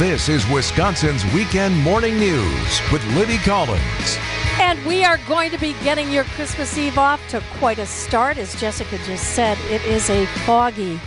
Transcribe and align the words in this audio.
This 0.00 0.30
is 0.30 0.48
Wisconsin's 0.48 1.30
Weekend 1.34 1.76
Morning 1.76 2.18
News 2.18 2.80
with 2.90 3.04
Libby 3.14 3.36
Collins. 3.36 4.16
And 4.58 4.82
we 4.86 5.04
are 5.04 5.18
going 5.28 5.50
to 5.50 5.58
be 5.58 5.74
getting 5.84 6.10
your 6.10 6.24
Christmas 6.24 6.78
Eve 6.78 6.96
off 6.96 7.20
to 7.28 7.42
quite 7.58 7.78
a 7.78 7.84
start. 7.84 8.38
As 8.38 8.58
Jessica 8.58 8.96
just 9.04 9.34
said, 9.34 9.58
it 9.68 9.84
is 9.84 10.08
a 10.08 10.24
foggy 10.46 10.98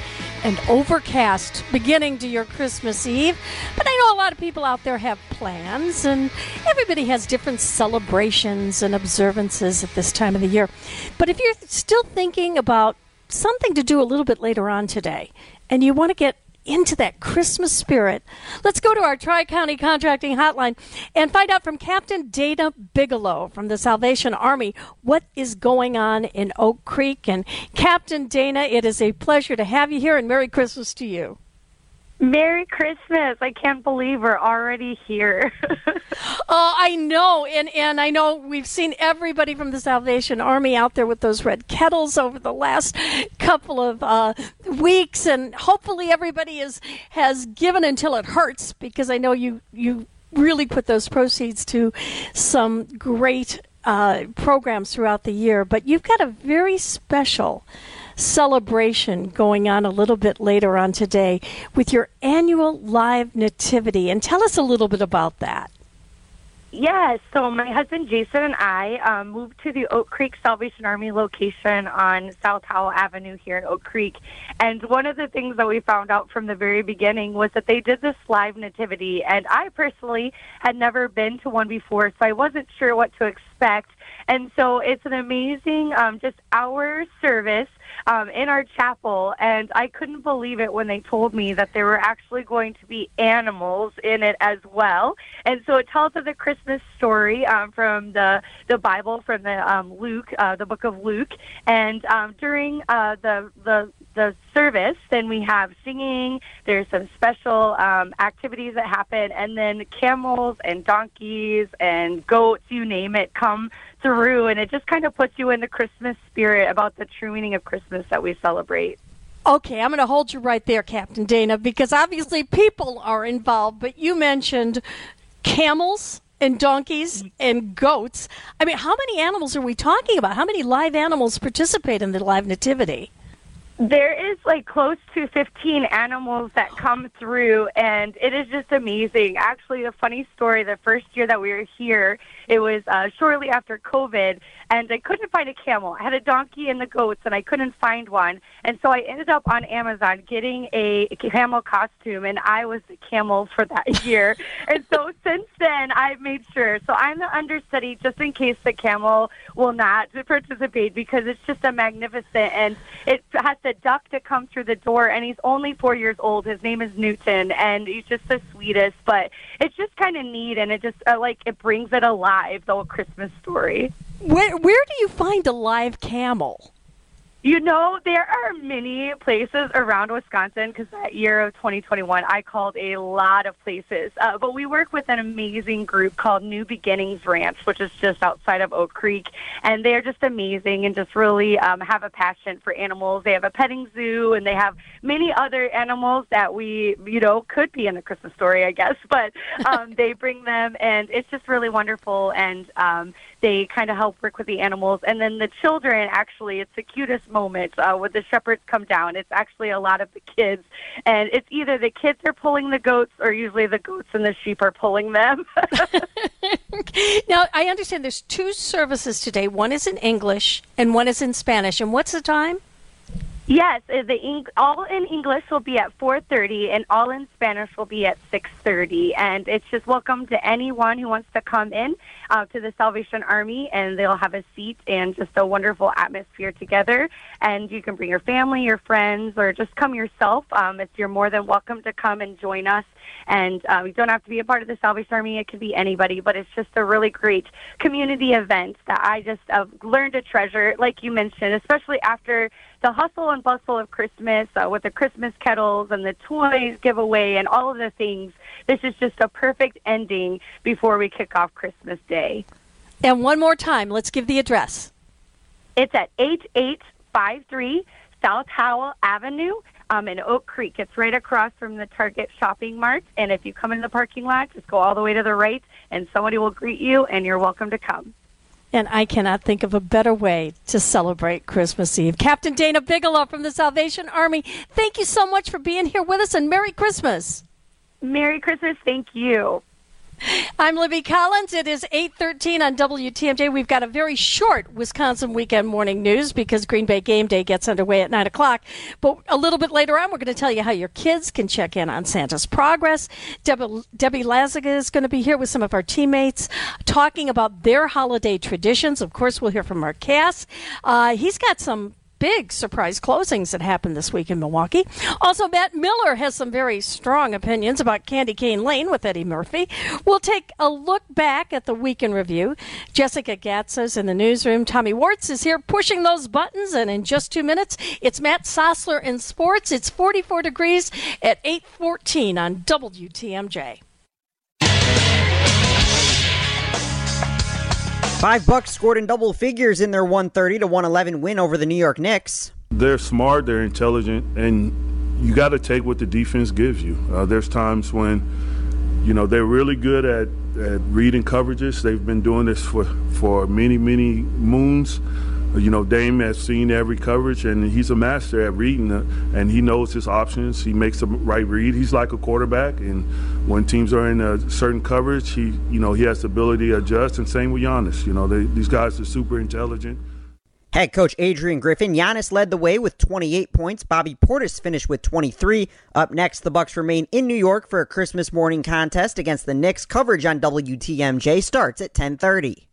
and 0.44 0.60
overcast 0.70 1.64
beginning 1.72 2.20
to 2.20 2.28
your 2.28 2.46
Christmas 2.46 3.08
Eve. 3.08 3.36
But 3.76 3.88
I 3.90 3.98
know 3.98 4.16
a 4.16 4.22
lot 4.22 4.32
of 4.32 4.38
people 4.38 4.64
out 4.64 4.84
there 4.84 5.00
have 5.00 5.18
plans, 5.32 6.06
and 6.06 6.30
everybody 6.68 7.06
has 7.06 7.26
different 7.26 7.62
celebrations 7.62 8.84
and 8.84 8.94
observances 8.94 9.84
at 9.84 9.96
this 9.96 10.12
time 10.12 10.36
of 10.36 10.42
the 10.42 10.48
year. 10.48 10.70
But 11.18 11.30
if 11.30 11.40
you're 11.40 11.56
still 11.66 12.04
thinking 12.04 12.60
about 12.60 12.96
something 13.28 13.74
to 13.74 13.82
do 13.82 14.00
a 14.00 14.06
little 14.06 14.24
bit 14.24 14.40
later 14.40 14.70
on 14.70 14.86
today, 14.86 15.32
and 15.68 15.84
you 15.84 15.96
want 15.96 16.12
to 16.12 16.16
get 16.16 16.38
into 16.66 16.96
that 16.96 17.20
Christmas 17.20 17.72
spirit. 17.72 18.24
Let's 18.64 18.80
go 18.80 18.94
to 18.94 19.02
our 19.02 19.16
Tri 19.16 19.46
County 19.46 19.78
Contracting 19.78 20.38
Hotline 20.38 20.78
and 21.16 21.32
find 21.32 21.50
out 21.50 21.64
from 21.64 21.78
Captain 21.78 22.30
Dana 22.30 22.72
Bigelow 22.94 23.52
from 23.54 23.68
the 23.68 23.78
Salvation 23.78 24.34
Army 24.34 24.74
what 25.02 25.24
is 25.36 25.56
going 25.56 25.98
on 25.98 26.26
in 26.26 26.54
Oak 26.58 26.86
Creek. 26.86 27.28
And 27.28 27.46
Captain 27.76 28.28
Dana, 28.28 28.62
it 28.62 28.86
is 28.86 29.02
a 29.02 29.12
pleasure 29.14 29.56
to 29.56 29.64
have 29.64 29.92
you 29.92 30.00
here, 30.00 30.18
and 30.18 30.28
Merry 30.28 30.48
Christmas 30.48 30.94
to 30.96 31.06
you. 31.06 31.38
Merry 32.24 32.66
Christmas. 32.66 33.38
I 33.42 33.52
can't 33.52 33.84
believe 33.84 34.22
we're 34.22 34.40
already 34.40 34.98
here. 35.08 35.52
oh, 36.50 36.76
I 36.78 36.96
know. 36.96 37.46
And 37.46 37.68
and 37.76 38.00
I 38.00 38.12
know 38.12 38.36
we've 38.36 38.66
seen 38.66 38.94
everybody 38.98 39.56
from 39.56 39.72
the 39.72 39.82
Salvation 39.82 40.40
Army 40.40 40.76
out 40.76 40.94
there 40.94 41.06
with 41.06 41.20
those 41.20 41.44
red 41.44 41.68
kettles 41.68 42.18
over 42.18 42.40
the 42.40 42.54
last 42.54 42.96
couple 43.40 43.82
of 43.82 44.02
uh, 44.02 44.34
weeks 44.66 45.26
and 45.28 45.54
hopefully 45.54 46.12
everybody 46.12 46.60
is 46.60 46.80
has 47.10 47.46
given 47.46 47.84
until 47.84 48.16
it 48.16 48.26
hurts 48.26 48.72
because 48.72 49.10
I 49.10 49.18
know 49.18 49.34
you 49.34 49.60
you 49.74 50.08
really 50.32 50.66
put 50.66 50.86
those 50.86 51.10
proceeds 51.10 51.66
to 51.66 51.92
some 52.34 52.86
great 52.86 53.60
uh, 53.84 54.26
programs 54.36 54.94
throughout 54.94 55.24
the 55.24 55.34
year, 55.34 55.66
but 55.66 55.86
you've 55.88 56.04
got 56.04 56.22
a 56.22 56.28
very 56.28 56.78
special 56.78 57.66
celebration 58.16 59.30
going 59.30 59.68
on 59.68 59.86
a 59.86 59.90
little 59.90 60.18
bit 60.18 60.40
later 60.40 60.78
on 60.78 60.92
today 60.92 61.42
with 61.76 61.94
your 61.94 62.10
annual 62.22 62.80
live 62.80 63.36
nativity. 63.36 64.10
And 64.10 64.22
tell 64.22 64.44
us 64.44 64.58
a 64.58 64.62
little 64.62 64.88
bit 64.88 65.02
about 65.02 65.40
that. 65.40 65.72
Yes, 66.76 67.20
so 67.32 67.52
my 67.52 67.72
husband 67.72 68.10
Jason 68.10 68.42
and 68.42 68.56
I 68.56 68.96
um, 69.06 69.30
moved 69.30 69.62
to 69.62 69.72
the 69.72 69.86
Oak 69.94 70.10
Creek 70.10 70.34
Salvation 70.42 70.86
Army 70.86 71.12
location 71.12 71.88
on 71.88 72.32
South 72.42 72.64
Howell 72.64 72.92
Avenue 72.92 73.38
here 73.38 73.60
in 73.60 73.64
Oak 73.66 73.84
Creek. 73.84 74.16
And 74.60 74.82
one 74.82 75.06
of 75.06 75.16
the 75.16 75.28
things 75.28 75.58
that 75.58 75.68
we 75.68 75.82
found 75.82 76.10
out 76.10 76.32
from 76.32 76.48
the 76.48 76.56
very 76.56 76.82
beginning 76.82 77.34
was 77.34 77.52
that 77.52 77.68
they 77.68 77.80
did 77.80 78.02
this 78.02 78.16
live 78.28 78.58
nativity. 78.58 79.24
And 79.24 79.46
I 79.52 79.70
personally 79.70 80.34
had 80.62 80.76
never 80.76 81.08
been 81.08 81.38
to 81.40 81.50
one 81.52 81.68
before, 81.68 82.10
so 82.10 82.16
I 82.26 82.32
wasn't 82.32 82.68
sure 82.80 82.96
what 82.96 83.12
to 83.20 83.26
expect. 83.26 83.53
And 84.28 84.52
so 84.56 84.80
it's 84.80 85.06
an 85.06 85.14
amazing, 85.14 85.94
um, 85.98 86.20
just 86.20 86.38
hour 86.52 87.06
service 87.22 87.68
um, 88.08 88.30
in 88.30 88.50
our 88.50 88.64
chapel, 88.64 89.34
and 89.40 89.72
I 89.76 89.88
couldn't 89.88 90.22
believe 90.22 90.60
it 90.60 90.72
when 90.72 90.88
they 90.88 91.00
told 91.00 91.34
me 91.34 91.54
that 91.54 91.70
there 91.74 91.86
were 91.86 92.00
actually 92.00 92.44
going 92.44 92.74
to 92.76 92.86
be 92.86 93.10
animals 93.18 93.94
in 94.04 94.24
it 94.24 94.36
as 94.40 94.60
well. 94.72 95.16
And 95.46 95.62
so 95.66 95.78
it 95.78 95.88
tells 95.88 96.16
of 96.16 96.26
the 96.26 96.34
Christmas 96.34 96.82
story 96.98 97.46
um, 97.46 97.72
from 97.72 98.14
the 98.14 98.42
the 98.68 98.78
Bible, 98.78 99.22
from 99.26 99.44
the 99.44 99.72
um, 99.72 99.94
Luke, 99.94 100.34
uh, 100.38 100.56
the 100.56 100.66
book 100.66 100.84
of 100.84 101.04
Luke. 101.04 101.34
And 101.66 102.04
um, 102.06 102.36
during 102.40 102.82
uh, 102.90 103.16
the 103.22 103.52
the 103.64 103.92
the 104.14 104.36
service, 104.54 104.98
then 105.10 105.30
we 105.30 105.42
have 105.42 105.74
singing. 105.84 106.42
There's 106.66 106.88
some 106.90 107.10
special 107.16 107.76
um, 107.80 108.14
activities 108.20 108.76
that 108.76 108.86
happen, 108.86 109.32
and 109.32 109.58
then 109.58 109.86
camels 109.86 110.58
and 110.64 110.84
donkeys 110.84 111.68
and 111.80 112.26
goats, 112.26 112.64
you 112.70 112.86
name 112.86 113.16
it, 113.16 113.34
come 113.34 113.72
through, 114.02 114.48
and 114.48 114.60
it 114.60 114.70
just 114.70 114.86
kind 114.88 115.06
of 115.06 115.16
puts 115.16 115.38
you 115.38 115.50
in 115.50 115.60
the 115.60 115.68
Christmas 115.68 116.18
spirit 116.30 116.70
about 116.70 116.96
the 116.96 117.06
true 117.06 117.32
meaning 117.32 117.56
of 117.56 117.64
Christmas 117.64 118.06
that 118.10 118.22
we 118.22 118.36
celebrate. 118.42 119.00
Okay, 119.46 119.82
I'm 119.82 119.90
going 119.90 119.98
to 119.98 120.08
hold 120.08 120.32
you 120.32 120.40
right 120.40 120.66
there, 120.66 120.84
Captain 120.84 121.26
Dana, 121.26 121.58
because 121.58 121.92
obviously 121.92 122.44
people 122.44 123.00
are 123.04 123.26
involved, 123.26 123.80
but 123.80 123.98
you 123.98 124.16
mentioned 124.16 124.82
camels 125.44 126.22
and 126.40 126.60
donkeys 126.60 127.24
and 127.40 127.76
goats. 127.76 128.30
I 128.60 128.66
mean, 128.66 128.78
how 128.78 128.96
many 128.96 129.20
animals 129.20 129.56
are 129.56 129.62
we 129.62 129.76
talking 129.76 130.18
about? 130.18 130.36
How 130.36 130.46
many 130.46 130.64
live 130.64 130.96
animals 130.96 131.40
participate 131.40 132.02
in 132.02 132.12
the 132.12 132.24
live 132.24 132.46
nativity? 132.46 133.12
There 133.80 134.14
is 134.32 134.38
like 134.46 134.66
close 134.68 134.98
to 135.16 135.28
15 135.28 135.86
animals 135.86 136.52
that 136.56 136.70
come 136.78 137.10
through, 137.20 137.70
and 137.76 138.16
it 138.22 138.34
is 138.34 138.48
just 138.48 138.72
amazing. 138.72 139.38
Actually, 139.38 139.86
a 139.86 139.92
funny 139.92 140.28
story 140.36 140.64
the 140.64 140.78
first 140.84 141.06
year 141.14 141.26
that 141.26 141.42
we 141.42 141.52
were 141.52 141.66
here, 141.78 142.20
it 142.48 142.60
was 142.60 142.84
uh, 142.88 143.10
shortly 143.18 143.50
after 143.50 143.78
COVID, 143.80 144.40
and 144.70 144.92
I 144.92 144.98
couldn't 144.98 145.32
find 145.32 145.50
a 145.50 145.54
camel. 145.54 145.96
I 146.00 146.04
had 146.04 146.14
a 146.14 146.20
donkey 146.20 146.70
and 146.70 146.80
the 146.80 146.86
goats, 146.86 147.22
and 147.26 147.36
I 147.36 147.42
couldn't 147.42 147.76
find 147.76 148.10
one. 148.10 148.42
And 148.64 148.80
so 148.82 148.90
I 148.90 149.00
ended 149.00 149.30
up 149.30 149.44
on 149.48 149.64
Amazon 149.66 150.24
getting 150.28 150.68
a 150.74 151.08
camel 151.16 151.62
costume, 151.62 152.26
and 152.26 152.40
I 152.40 152.66
was 152.66 152.82
the 152.88 152.98
camel 153.10 153.50
for 153.56 153.66
that 153.66 154.04
year. 154.06 154.36
and 154.68 154.84
so 154.92 155.12
since 155.24 155.46
then, 155.60 155.92
I've 155.92 156.22
made 156.22 156.46
sure. 156.54 156.80
So 156.86 156.94
I'm 156.94 157.20
the 157.20 157.36
understudy 157.36 157.98
just 158.02 158.20
in 158.20 158.34
case 158.34 158.58
the 158.64 158.74
camel 158.74 159.32
will 159.56 159.74
not 159.74 160.10
participate 160.26 160.94
because 160.94 161.26
it's 161.26 161.40
just 161.46 161.64
a 161.64 161.72
magnificent, 161.72 162.54
and 162.54 162.76
it 163.06 163.24
has 163.34 163.58
to 163.64 163.74
duck 163.74 164.08
to 164.10 164.20
come 164.20 164.48
through 164.48 164.66
the 164.66 164.76
door, 164.76 165.10
and 165.10 165.24
he's 165.24 165.40
only 165.44 165.74
four 165.74 165.96
years 165.96 166.16
old. 166.20 166.46
His 166.46 166.62
name 166.64 166.82
is 166.82 166.98
Newton, 166.98 167.52
and 167.52 167.88
he's 167.88 168.06
just 168.06 168.28
the 168.28 168.42
sweetest. 168.52 168.96
But 169.06 169.32
it's 169.60 169.76
just 169.76 169.96
kind 169.96 170.18
of 170.18 170.26
neat, 170.26 170.58
and 170.58 170.72
it 170.72 170.82
just 170.82 170.98
uh, 171.06 171.20
like 171.20 171.40
it 171.46 171.58
brings 171.60 171.92
it 171.94 172.04
alive, 172.04 172.33
the 172.66 172.74
whole 172.74 172.86
Christmas 172.86 173.32
story. 173.42 173.94
Where 174.20 174.58
where 174.58 174.86
do 174.88 174.94
you 175.00 175.08
find 175.08 175.46
a 175.48 175.52
live 175.52 176.00
camel? 176.00 176.73
You 177.46 177.60
know, 177.60 178.00
there 178.06 178.26
are 178.26 178.54
many 178.54 179.14
places 179.20 179.70
around 179.76 180.14
Wisconsin 180.14 180.70
because 180.70 180.88
that 180.92 181.14
year 181.14 181.42
of 181.42 181.54
2021, 181.56 182.24
I 182.26 182.42
called 182.42 182.78
a 182.78 182.96
lot 182.96 183.46
of 183.46 183.62
places. 183.66 184.14
Uh, 184.16 184.38
but 184.38 184.54
we 184.54 184.66
work 184.66 184.94
with 184.94 185.10
an 185.10 185.20
amazing 185.20 185.84
group 185.84 186.16
called 186.16 186.42
New 186.42 186.64
Beginnings 186.64 187.26
Ranch, 187.26 187.58
which 187.66 187.82
is 187.82 187.92
just 188.00 188.24
outside 188.24 188.62
of 188.62 188.72
Oak 188.72 188.94
Creek. 188.94 189.28
And 189.62 189.84
they're 189.84 190.02
just 190.02 190.20
amazing 190.24 190.86
and 190.86 190.96
just 190.96 191.18
really 191.18 191.60
um, 191.60 191.82
have 191.82 192.04
a 192.04 192.10
passion 192.10 192.62
for 192.64 192.74
animals. 192.76 193.26
They 193.26 193.34
have 193.34 193.44
a 193.44 193.52
petting 193.52 193.90
zoo 193.94 194.36
and 194.36 194.48
they 194.48 194.56
have 194.56 194.78
many 195.02 195.34
other 195.34 195.68
animals 195.72 196.26
that 196.30 196.54
we, 196.54 196.96
you 197.06 197.20
know, 197.20 197.42
could 197.50 197.74
be 197.74 197.88
in 197.88 197.98
a 197.98 198.02
Christmas 198.02 198.32
story, 198.36 198.64
I 198.64 198.72
guess. 198.72 198.96
But 199.14 199.34
um, 199.68 199.94
they 199.94 200.14
bring 200.14 200.44
them 200.44 200.76
and 200.80 201.08
it's 201.12 201.30
just 201.30 201.48
really 201.48 201.70
wonderful. 201.70 202.32
And 202.32 202.72
um, 202.78 203.14
they 203.42 203.66
kind 203.68 203.92
of 203.92 203.98
help 203.98 204.16
work 204.24 204.38
with 204.40 204.48
the 204.48 204.62
animals. 204.62 205.02
And 205.06 205.22
then 205.22 205.38
the 205.38 205.50
children, 205.62 206.08
actually, 206.10 206.62
it's 206.62 206.72
the 206.76 206.82
cutest 206.82 207.30
moment 207.34 207.74
uh, 207.78 207.96
when 207.96 208.12
the 208.14 208.24
shepherds 208.30 208.62
come 208.68 208.86
down. 208.86 209.16
It's 209.16 209.32
actually 209.32 209.72
a 209.72 209.80
lot 209.80 210.00
of 210.00 210.10
the 210.14 210.22
kids. 210.38 210.64
And 211.06 211.30
it's 211.34 211.48
either 211.50 211.78
the 211.78 211.90
kids 211.90 212.20
are 212.26 212.34
pulling 212.34 212.70
the 212.70 212.80
goats 212.80 213.12
or 213.20 213.34
usually 213.34 213.68
the 213.68 213.80
goats 213.80 214.08
and 214.14 214.24
the 214.24 214.36
sheep 214.44 214.62
are 214.62 214.72
pulling 214.72 215.12
them. 215.12 215.46
now, 217.28 217.46
I 217.54 217.66
understand 217.66 218.04
there's 218.04 218.22
two 218.22 218.54
services 218.54 219.20
today. 219.20 219.48
One 219.48 219.72
is 219.72 219.88
in 219.88 219.98
English 219.98 220.64
and 220.78 220.94
one 220.94 221.08
is 221.08 221.22
in 221.22 221.34
Spanish. 221.34 221.82
And 221.82 221.92
what's 221.92 222.12
the 222.12 222.22
time? 222.22 222.60
Yes, 223.46 223.82
uh, 223.90 224.04
the 224.04 224.46
all 224.56 224.84
in 224.86 225.06
English 225.08 225.44
will 225.52 225.60
be 225.60 225.78
at 225.78 225.92
4:30 226.00 226.70
and 226.70 226.86
all 226.90 227.10
in 227.10 227.28
Spanish 227.34 227.76
will 227.76 227.86
be 227.86 228.06
at 228.06 228.18
6:30 228.32 229.14
and 229.18 229.50
it's 229.50 229.66
just 229.70 229.86
welcome 229.86 230.26
to 230.28 230.48
anyone 230.48 230.98
who 230.98 231.10
wants 231.10 231.28
to 231.34 231.42
come 231.42 231.74
in 231.74 231.94
uh, 232.30 232.46
to 232.46 232.62
the 232.62 232.74
Salvation 232.78 233.22
Army 233.22 233.70
and 233.74 234.00
they'll 234.00 234.16
have 234.16 234.34
a 234.34 234.46
seat 234.56 234.80
and 234.88 235.14
just 235.14 235.32
a 235.36 235.46
wonderful 235.46 235.92
atmosphere 235.98 236.54
together 236.54 237.10
and 237.42 237.70
you 237.70 237.82
can 237.82 237.96
bring 237.96 238.10
your 238.10 238.22
family, 238.22 238.64
your 238.64 238.78
friends 238.78 239.38
or 239.38 239.52
just 239.52 239.76
come 239.76 239.94
yourself. 239.94 240.46
Um, 240.54 240.80
it's 240.80 240.98
you're 240.98 241.10
more 241.10 241.30
than 241.30 241.46
welcome 241.46 241.84
to 241.84 241.92
come 241.92 242.22
and 242.22 242.40
join 242.40 242.66
us 242.66 242.86
and 243.28 243.66
um, 243.68 243.88
you 243.88 243.94
don't 243.94 244.10
have 244.10 244.24
to 244.24 244.30
be 244.30 244.40
a 244.40 244.44
part 244.44 244.62
of 244.62 244.68
the 244.68 244.78
Salvation 244.82 245.14
Army. 245.14 245.38
It 245.38 245.48
could 245.48 245.60
be 245.60 245.74
anybody, 245.76 246.20
but 246.20 246.36
it's 246.36 246.50
just 246.56 246.70
a 246.76 246.84
really 246.84 247.10
great 247.10 247.48
community 247.80 248.34
event 248.34 248.78
that 248.88 249.02
I 249.04 249.22
just 249.22 249.42
uh, 249.50 249.66
learned 249.84 250.14
to 250.14 250.22
treasure 250.22 250.76
like 250.78 251.04
you 251.04 251.12
mentioned, 251.12 251.54
especially 251.54 252.02
after 252.02 252.50
the 252.82 252.92
hustle 252.92 253.30
and 253.30 253.42
bustle 253.42 253.80
of 253.80 253.90
Christmas 253.92 254.48
uh, 254.56 254.70
with 254.70 254.84
the 254.84 254.92
Christmas 254.92 255.34
kettles 255.40 255.90
and 255.92 256.06
the 256.06 256.14
toys 256.14 256.78
giveaway 256.82 257.36
and 257.36 257.48
all 257.48 257.72
of 257.72 257.78
the 257.78 257.92
things. 257.92 258.34
This 258.68 258.80
is 258.84 258.94
just 259.00 259.20
a 259.20 259.28
perfect 259.28 259.80
ending 259.86 260.40
before 260.64 260.98
we 260.98 261.10
kick 261.10 261.36
off 261.36 261.54
Christmas 261.56 262.00
Day. 262.08 262.46
And 263.02 263.22
one 263.22 263.40
more 263.40 263.56
time, 263.56 263.90
let's 263.90 264.10
give 264.10 264.28
the 264.28 264.40
address. 264.40 264.92
It's 265.76 265.94
at 265.96 266.10
8853 266.20 267.86
South 268.24 268.48
Howell 268.48 268.94
Avenue 269.04 269.54
um, 269.90 270.08
in 270.08 270.20
Oak 270.20 270.46
Creek. 270.46 270.76
It's 270.78 270.98
right 270.98 271.14
across 271.14 271.52
from 271.60 271.78
the 271.78 271.88
Target 271.88 272.30
shopping 272.40 272.80
mart. 272.80 273.04
And 273.18 273.32
if 273.32 273.46
you 273.46 273.54
come 273.54 273.72
in 273.72 273.82
the 273.82 273.90
parking 273.90 274.24
lot, 274.24 274.50
just 274.54 274.68
go 274.68 274.78
all 274.78 274.96
the 274.96 275.02
way 275.02 275.14
to 275.14 275.24
the 275.24 275.36
right, 275.36 275.64
and 275.92 276.08
somebody 276.14 276.38
will 276.38 276.52
greet 276.52 276.80
you, 276.80 277.06
and 277.06 277.26
you're 277.26 277.40
welcome 277.40 277.70
to 277.70 277.78
come. 277.78 278.14
And 278.72 278.88
I 278.90 279.06
cannot 279.06 279.44
think 279.44 279.62
of 279.62 279.76
a 279.76 279.80
better 279.80 280.14
way 280.14 280.54
to 280.68 280.80
celebrate 280.80 281.46
Christmas 281.46 282.00
Eve. 282.00 282.18
Captain 282.18 282.56
Dana 282.56 282.82
Bigelow 282.82 283.28
from 283.28 283.44
the 283.44 283.52
Salvation 283.52 284.10
Army, 284.10 284.44
thank 284.72 284.98
you 284.98 285.06
so 285.06 285.30
much 285.30 285.52
for 285.52 285.60
being 285.60 285.86
here 285.86 286.02
with 286.02 286.22
us 286.22 286.34
and 286.34 286.50
Merry 286.50 286.72
Christmas. 286.72 287.44
Merry 288.02 288.40
Christmas. 288.40 288.76
Thank 288.84 289.08
you. 289.14 289.62
I'm 290.60 290.76
Libby 290.76 291.02
Collins. 291.02 291.54
It 291.54 291.68
is 291.68 291.86
8:13 291.92 292.62
on 292.62 292.76
WTMJ. 292.76 293.52
We've 293.52 293.68
got 293.68 293.84
a 293.84 293.88
very 293.88 294.16
short 294.16 294.74
Wisconsin 294.74 295.34
weekend 295.34 295.68
morning 295.68 296.02
news 296.02 296.32
because 296.32 296.66
Green 296.66 296.86
Bay 296.86 297.02
game 297.02 297.28
day 297.28 297.44
gets 297.44 297.68
underway 297.68 298.02
at 298.02 298.12
nine 298.12 298.28
o'clock. 298.28 298.62
But 299.02 299.18
a 299.28 299.36
little 299.36 299.60
bit 299.60 299.72
later 299.72 299.98
on, 299.98 300.12
we're 300.12 300.20
going 300.20 300.28
to 300.28 300.34
tell 300.34 300.52
you 300.52 300.64
how 300.64 300.72
your 300.72 300.88
kids 300.90 301.32
can 301.32 301.48
check 301.48 301.76
in 301.76 301.90
on 301.90 302.06
Santa's 302.06 302.46
progress. 302.46 303.10
Debbie, 303.44 303.84
Debbie 303.96 304.24
Lazaga 304.24 304.78
is 304.78 304.90
going 304.90 305.04
to 305.04 305.10
be 305.10 305.22
here 305.22 305.38
with 305.38 305.50
some 305.50 305.64
of 305.64 305.74
our 305.74 305.84
teammates 305.84 306.48
talking 306.86 307.30
about 307.30 307.64
their 307.64 307.88
holiday 307.88 308.38
traditions. 308.38 309.02
Of 309.02 309.12
course, 309.12 309.42
we'll 309.42 309.52
hear 309.52 309.64
from 309.64 309.80
Mark 309.80 310.00
Cass. 310.00 310.48
Uh, 310.84 311.18
he's 311.18 311.38
got 311.38 311.60
some 311.60 311.96
big 312.24 312.54
surprise 312.54 313.02
closings 313.02 313.52
that 313.52 313.62
happened 313.62 313.98
this 313.98 314.14
week 314.14 314.32
in 314.32 314.40
Milwaukee. 314.40 314.88
Also, 315.20 315.50
Matt 315.50 315.76
Miller 315.76 316.16
has 316.16 316.34
some 316.34 316.50
very 316.50 316.80
strong 316.80 317.34
opinions 317.34 317.82
about 317.82 318.06
Candy 318.06 318.34
Cane 318.34 318.64
Lane 318.64 318.90
with 318.90 319.04
Eddie 319.04 319.26
Murphy. 319.26 319.68
We'll 320.06 320.22
take 320.22 320.50
a 320.58 320.70
look 320.70 321.04
back 321.10 321.52
at 321.52 321.66
the 321.66 321.74
week 321.74 322.02
in 322.02 322.14
review. 322.14 322.56
Jessica 322.94 323.36
Gatza's 323.36 323.98
in 323.98 324.06
the 324.06 324.14
newsroom. 324.14 324.64
Tommy 324.64 324.94
Wartz 324.94 325.30
is 325.30 325.44
here 325.44 325.60
pushing 325.60 326.04
those 326.04 326.30
buttons, 326.30 326.72
and 326.72 326.90
in 326.90 327.04
just 327.04 327.30
two 327.30 327.44
minutes, 327.44 327.76
it's 328.02 328.22
Matt 328.22 328.44
Sossler 328.44 329.04
in 329.04 329.20
sports. 329.20 329.70
It's 329.74 329.90
44 329.90 330.44
degrees 330.44 330.92
at 331.22 331.40
814 331.44 332.38
on 332.38 332.56
WTMJ. 332.60 333.82
Five 338.24 338.46
bucks 338.46 338.72
scored 338.72 338.98
in 338.98 339.06
double 339.06 339.34
figures 339.34 339.82
in 339.82 339.92
their 339.92 340.06
130 340.06 340.60
to 340.60 340.66
111 340.66 341.20
win 341.20 341.40
over 341.40 341.58
the 341.58 341.66
New 341.66 341.76
York 341.76 342.00
Knicks. 342.00 342.54
They're 342.72 342.98
smart, 342.98 343.46
they're 343.46 343.64
intelligent, 343.64 344.38
and 344.38 344.72
you 345.22 345.36
got 345.36 345.50
to 345.50 345.60
take 345.60 345.84
what 345.84 346.00
the 346.00 346.06
defense 346.06 346.50
gives 346.50 346.82
you. 346.82 346.98
Uh, 347.12 347.26
there's 347.26 347.50
times 347.50 347.92
when, 347.92 348.24
you 349.04 349.14
know, 349.14 349.28
they're 349.28 349.44
really 349.44 349.76
good 349.76 350.06
at, 350.06 350.30
at 350.58 350.80
reading 350.84 351.24
coverages. 351.24 351.82
They've 351.82 352.06
been 352.06 352.22
doing 352.22 352.46
this 352.46 352.64
for, 352.64 352.86
for 353.12 353.46
many, 353.46 353.78
many 353.78 354.22
moons. 354.22 355.02
You 355.56 355.70
know, 355.70 355.84
Dame 355.84 356.20
has 356.22 356.42
seen 356.42 356.72
every 356.72 356.98
coverage, 356.98 357.46
and 357.46 357.72
he's 357.72 357.92
a 357.92 357.96
master 357.96 358.42
at 358.46 358.54
reading 358.54 358.90
it, 358.90 359.06
and 359.38 359.52
he 359.52 359.62
knows 359.62 359.94
his 359.94 360.08
options. 360.08 360.64
He 360.64 360.74
makes 360.74 361.00
the 361.00 361.06
right 361.06 361.46
read. 361.46 361.76
He's 361.76 361.94
like 361.94 362.12
a 362.12 362.18
quarterback, 362.18 362.80
and 362.80 363.06
when 363.48 363.66
teams 363.66 363.94
are 363.94 364.10
in 364.10 364.20
a 364.20 364.50
certain 364.50 364.82
coverage, 364.82 365.30
he, 365.32 365.54
you 365.70 365.80
know, 365.80 365.94
he 365.94 366.04
has 366.04 366.24
the 366.24 366.28
ability 366.28 366.70
to 366.70 366.78
adjust. 366.78 367.20
And 367.20 367.30
same 367.30 367.52
with 367.52 367.62
Giannis. 367.62 368.06
You 368.08 368.14
know, 368.14 368.28
they, 368.28 368.46
these 368.46 368.68
guys 368.68 369.00
are 369.00 369.06
super 369.06 369.40
intelligent. 369.40 370.00
Head 370.74 370.92
coach 370.92 371.14
Adrian 371.20 371.60
Griffin, 371.60 371.94
Giannis 371.94 372.32
led 372.32 372.50
the 372.50 372.58
way 372.58 372.80
with 372.80 372.98
28 372.98 373.54
points. 373.54 373.84
Bobby 373.84 374.16
Portis 374.16 374.60
finished 374.60 374.90
with 374.90 375.04
23. 375.04 375.70
Up 375.94 376.10
next, 376.10 376.40
the 376.40 376.50
Bucks 376.50 376.76
remain 376.76 377.08
in 377.12 377.28
New 377.28 377.36
York 377.36 377.70
for 377.70 377.80
a 377.80 377.86
Christmas 377.86 378.34
morning 378.34 378.64
contest 378.64 379.20
against 379.20 379.46
the 379.46 379.54
Knicks. 379.54 379.86
Coverage 379.86 380.26
on 380.26 380.40
WTMJ 380.40 381.44
starts 381.44 381.80
at 381.80 381.94
10:30. 381.94 382.66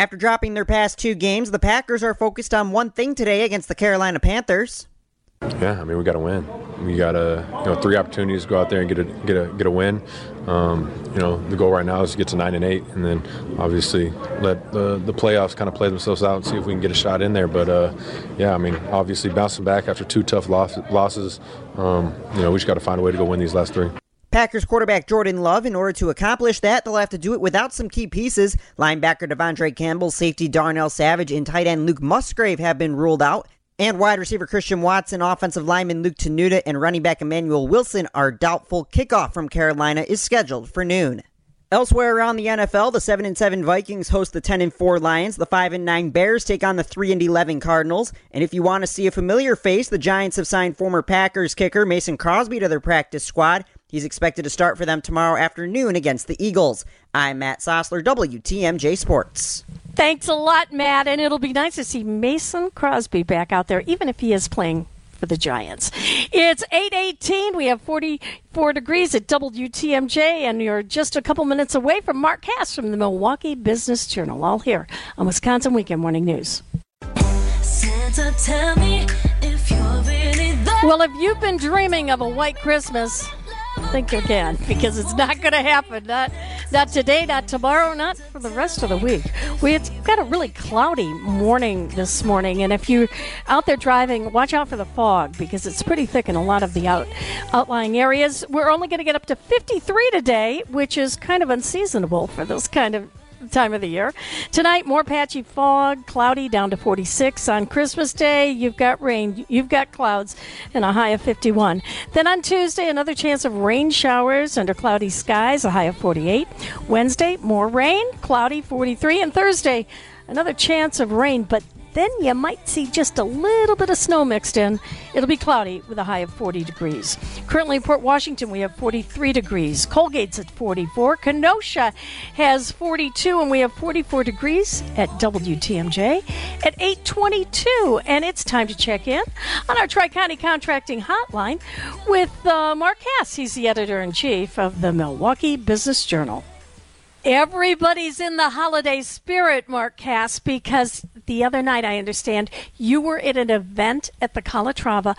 After 0.00 0.16
dropping 0.16 0.54
their 0.54 0.64
past 0.64 0.98
two 0.98 1.14
games, 1.14 1.50
the 1.50 1.58
Packers 1.58 2.02
are 2.02 2.14
focused 2.14 2.54
on 2.54 2.70
one 2.70 2.90
thing 2.90 3.14
today 3.14 3.42
against 3.42 3.68
the 3.68 3.74
Carolina 3.74 4.18
Panthers. 4.18 4.88
Yeah, 5.60 5.78
I 5.78 5.84
mean 5.84 5.98
we 5.98 6.04
got 6.04 6.14
to 6.14 6.18
win. 6.18 6.46
We 6.86 6.96
got 6.96 7.14
a 7.14 7.44
you 7.58 7.66
know 7.66 7.74
three 7.82 7.96
opportunities 7.96 8.44
to 8.44 8.48
go 8.48 8.58
out 8.58 8.70
there 8.70 8.80
and 8.80 8.88
get 8.88 8.98
a 8.98 9.04
get 9.04 9.36
a 9.36 9.52
get 9.58 9.66
a 9.66 9.70
win. 9.70 10.02
Um, 10.46 10.90
you 11.12 11.20
know 11.20 11.36
the 11.50 11.56
goal 11.56 11.70
right 11.70 11.84
now 11.84 12.00
is 12.00 12.12
to 12.12 12.16
get 12.16 12.28
to 12.28 12.36
nine 12.36 12.54
and 12.54 12.64
eight, 12.64 12.82
and 12.94 13.04
then 13.04 13.22
obviously 13.58 14.08
let 14.40 14.72
the 14.72 14.96
the 14.96 15.12
playoffs 15.12 15.54
kind 15.54 15.68
of 15.68 15.74
play 15.74 15.90
themselves 15.90 16.22
out 16.22 16.36
and 16.36 16.46
see 16.46 16.56
if 16.56 16.64
we 16.64 16.72
can 16.72 16.80
get 16.80 16.90
a 16.90 16.94
shot 16.94 17.20
in 17.20 17.34
there. 17.34 17.46
But 17.46 17.68
uh, 17.68 17.92
yeah, 18.38 18.54
I 18.54 18.58
mean 18.58 18.76
obviously 18.92 19.28
bouncing 19.28 19.66
back 19.66 19.86
after 19.86 20.04
two 20.04 20.22
tough 20.22 20.48
loss, 20.48 20.78
losses, 20.90 21.40
um, 21.76 22.14
you 22.36 22.40
know 22.40 22.50
we 22.52 22.56
just 22.56 22.66
got 22.66 22.74
to 22.74 22.80
find 22.80 22.98
a 22.98 23.02
way 23.02 23.12
to 23.12 23.18
go 23.18 23.26
win 23.26 23.38
these 23.38 23.52
last 23.52 23.74
three. 23.74 23.90
Packers 24.30 24.64
quarterback 24.64 25.08
Jordan 25.08 25.42
Love, 25.42 25.66
in 25.66 25.74
order 25.74 25.92
to 25.94 26.10
accomplish 26.10 26.60
that, 26.60 26.84
they'll 26.84 26.94
have 26.94 27.08
to 27.08 27.18
do 27.18 27.34
it 27.34 27.40
without 27.40 27.72
some 27.72 27.88
key 27.88 28.06
pieces. 28.06 28.56
Linebacker 28.78 29.28
De'Vondre 29.28 29.74
Campbell, 29.74 30.12
safety 30.12 30.46
Darnell 30.46 30.88
Savage, 30.88 31.32
and 31.32 31.44
tight 31.44 31.66
end 31.66 31.84
Luke 31.84 32.00
Musgrave 32.00 32.60
have 32.60 32.78
been 32.78 32.94
ruled 32.94 33.22
out. 33.22 33.48
And 33.80 33.98
wide 33.98 34.20
receiver 34.20 34.46
Christian 34.46 34.82
Watson, 34.82 35.20
offensive 35.20 35.64
lineman 35.64 36.04
Luke 36.04 36.14
Tenuta, 36.14 36.62
and 36.64 36.80
running 36.80 37.02
back 37.02 37.20
Emmanuel 37.20 37.66
Wilson 37.66 38.06
are 38.14 38.30
doubtful. 38.30 38.84
Kickoff 38.84 39.34
from 39.34 39.48
Carolina 39.48 40.04
is 40.06 40.20
scheduled 40.20 40.70
for 40.70 40.84
noon. 40.84 41.22
Elsewhere 41.72 42.14
around 42.14 42.36
the 42.36 42.46
NFL, 42.46 42.92
the 42.92 43.00
7 43.00 43.24
and 43.24 43.36
7 43.36 43.64
Vikings 43.64 44.10
host 44.10 44.32
the 44.32 44.40
10 44.40 44.60
and 44.60 44.74
4 44.74 45.00
Lions. 45.00 45.36
The 45.36 45.46
5 45.46 45.72
and 45.72 45.84
9 45.84 46.10
Bears 46.10 46.44
take 46.44 46.62
on 46.62 46.76
the 46.76 46.84
3 46.84 47.10
and 47.10 47.22
11 47.22 47.58
Cardinals. 47.58 48.12
And 48.30 48.44
if 48.44 48.54
you 48.54 48.62
want 48.62 48.82
to 48.82 48.86
see 48.86 49.08
a 49.08 49.12
familiar 49.12 49.56
face, 49.56 49.88
the 49.88 49.98
Giants 49.98 50.36
have 50.36 50.46
signed 50.46 50.76
former 50.76 51.02
Packers 51.02 51.54
kicker 51.54 51.84
Mason 51.84 52.16
Crosby 52.16 52.60
to 52.60 52.68
their 52.68 52.80
practice 52.80 53.24
squad. 53.24 53.64
He's 53.90 54.04
expected 54.04 54.44
to 54.44 54.50
start 54.50 54.78
for 54.78 54.86
them 54.86 55.02
tomorrow 55.02 55.36
afternoon 55.36 55.96
against 55.96 56.28
the 56.28 56.36
Eagles. 56.38 56.84
I'm 57.12 57.40
Matt 57.40 57.58
Sossler, 57.58 58.04
WTMJ 58.04 58.96
Sports. 58.96 59.64
Thanks 59.96 60.28
a 60.28 60.34
lot, 60.34 60.72
Matt. 60.72 61.08
And 61.08 61.20
it'll 61.20 61.40
be 61.40 61.52
nice 61.52 61.74
to 61.74 61.84
see 61.84 62.04
Mason 62.04 62.70
Crosby 62.70 63.24
back 63.24 63.50
out 63.50 63.66
there, 63.66 63.80
even 63.86 64.08
if 64.08 64.20
he 64.20 64.32
is 64.32 64.46
playing 64.46 64.86
for 65.10 65.26
the 65.26 65.36
Giants. 65.36 65.90
It's 66.32 66.62
818. 66.70 67.56
We 67.56 67.66
have 67.66 67.80
44 67.82 68.72
degrees 68.72 69.14
at 69.16 69.26
WTMJ, 69.26 70.18
and 70.18 70.62
you're 70.62 70.84
just 70.84 71.16
a 71.16 71.22
couple 71.22 71.44
minutes 71.44 71.74
away 71.74 72.00
from 72.00 72.16
Mark 72.16 72.42
Cass 72.42 72.74
from 72.74 72.92
the 72.92 72.96
Milwaukee 72.96 73.56
Business 73.56 74.06
Journal. 74.06 74.44
All 74.44 74.60
here 74.60 74.86
on 75.18 75.26
Wisconsin 75.26 75.74
Weekend 75.74 76.00
Morning 76.00 76.24
News. 76.24 76.62
Santa, 77.60 78.32
if 79.42 79.70
really 79.70 80.56
well, 80.82 81.02
if 81.02 81.10
you've 81.16 81.40
been 81.40 81.58
dreaming 81.58 82.10
of 82.10 82.20
a 82.20 82.28
white 82.28 82.56
Christmas, 82.56 83.28
think 83.88 84.12
again 84.12 84.56
because 84.68 84.98
it's 84.98 85.14
not 85.14 85.40
going 85.40 85.52
to 85.52 85.62
happen. 85.62 86.04
Not, 86.04 86.32
not 86.72 86.88
today, 86.88 87.26
not 87.26 87.48
tomorrow, 87.48 87.94
not 87.94 88.16
for 88.16 88.38
the 88.38 88.50
rest 88.50 88.82
of 88.82 88.88
the 88.88 88.96
week. 88.96 89.22
We 89.62 89.74
it's 89.74 89.90
got 90.04 90.18
a 90.18 90.24
really 90.24 90.48
cloudy 90.48 91.12
morning 91.14 91.88
this 91.88 92.24
morning, 92.24 92.62
and 92.62 92.72
if 92.72 92.88
you're 92.88 93.08
out 93.48 93.66
there 93.66 93.76
driving, 93.76 94.32
watch 94.32 94.54
out 94.54 94.68
for 94.68 94.76
the 94.76 94.84
fog 94.84 95.36
because 95.38 95.66
it's 95.66 95.82
pretty 95.82 96.06
thick 96.06 96.28
in 96.28 96.36
a 96.36 96.42
lot 96.42 96.62
of 96.62 96.74
the 96.74 96.86
out 96.86 97.08
outlying 97.52 97.98
areas. 97.98 98.44
We're 98.48 98.70
only 98.70 98.88
going 98.88 98.98
to 98.98 99.04
get 99.04 99.16
up 99.16 99.26
to 99.26 99.36
53 99.36 100.10
today, 100.12 100.62
which 100.68 100.96
is 100.96 101.16
kind 101.16 101.42
of 101.42 101.50
unseasonable 101.50 102.26
for 102.28 102.44
this 102.44 102.68
kind 102.68 102.94
of 102.94 103.10
time 103.50 103.72
of 103.72 103.80
the 103.80 103.88
year. 103.88 104.12
Tonight, 104.52 104.86
more 104.86 105.04
patchy 105.04 105.42
fog, 105.42 106.06
cloudy 106.06 106.48
down 106.48 106.70
to 106.70 106.76
46. 106.76 107.48
On 107.48 107.66
Christmas 107.66 108.12
Day, 108.12 108.50
you've 108.50 108.76
got 108.76 109.00
rain, 109.00 109.44
you've 109.48 109.68
got 109.68 109.92
clouds, 109.92 110.36
and 110.74 110.84
a 110.84 110.92
high 110.92 111.10
of 111.10 111.20
51. 111.20 111.82
Then 112.12 112.26
on 112.26 112.42
Tuesday, 112.42 112.88
another 112.88 113.14
chance 113.14 113.44
of 113.44 113.54
rain 113.54 113.90
showers 113.90 114.58
under 114.58 114.74
cloudy 114.74 115.10
skies, 115.10 115.64
a 115.64 115.70
high 115.70 115.84
of 115.84 115.96
48. 115.96 116.46
Wednesday, 116.88 117.36
more 117.38 117.68
rain, 117.68 118.10
cloudy 118.20 118.60
43. 118.60 119.22
And 119.22 119.32
Thursday, 119.32 119.86
another 120.28 120.52
chance 120.52 121.00
of 121.00 121.12
rain, 121.12 121.42
but 121.44 121.62
then 121.94 122.10
you 122.20 122.34
might 122.34 122.68
see 122.68 122.86
just 122.86 123.18
a 123.18 123.24
little 123.24 123.76
bit 123.76 123.90
of 123.90 123.98
snow 123.98 124.24
mixed 124.24 124.56
in. 124.56 124.80
It'll 125.14 125.28
be 125.28 125.36
cloudy 125.36 125.82
with 125.88 125.98
a 125.98 126.04
high 126.04 126.20
of 126.20 126.32
40 126.32 126.64
degrees. 126.64 127.18
Currently 127.46 127.76
in 127.76 127.82
Port 127.82 128.00
Washington, 128.00 128.50
we 128.50 128.60
have 128.60 128.74
43 128.76 129.32
degrees. 129.32 129.86
Colgate's 129.86 130.38
at 130.38 130.50
44. 130.50 131.16
Kenosha 131.16 131.92
has 132.34 132.70
42, 132.70 133.40
and 133.40 133.50
we 133.50 133.60
have 133.60 133.72
44 133.72 134.24
degrees 134.24 134.82
at 134.96 135.08
WTMJ 135.20 136.22
at 136.64 136.74
822. 136.80 138.00
And 138.06 138.24
it's 138.24 138.44
time 138.44 138.66
to 138.68 138.76
check 138.76 139.08
in 139.08 139.22
on 139.68 139.78
our 139.78 139.86
Tri 139.86 140.08
County 140.08 140.36
Contracting 140.36 141.02
Hotline 141.02 141.60
with 142.06 142.46
uh, 142.46 142.74
Mark 142.74 142.98
Cass. 143.18 143.34
He's 143.34 143.54
the 143.54 143.68
editor 143.68 144.00
in 144.00 144.12
chief 144.12 144.58
of 144.58 144.80
the 144.80 144.92
Milwaukee 144.92 145.56
Business 145.56 146.06
Journal. 146.06 146.44
Everybody's 147.24 148.18
in 148.18 148.36
the 148.36 148.50
holiday 148.50 149.02
spirit, 149.02 149.68
Mark 149.68 149.98
Cass, 149.98 150.38
because 150.38 151.04
the 151.26 151.44
other 151.44 151.60
night 151.60 151.84
I 151.84 151.98
understand 151.98 152.50
you 152.78 153.00
were 153.00 153.18
at 153.18 153.36
an 153.36 153.50
event 153.50 154.10
at 154.22 154.32
the 154.32 154.40
Calatrava 154.40 155.16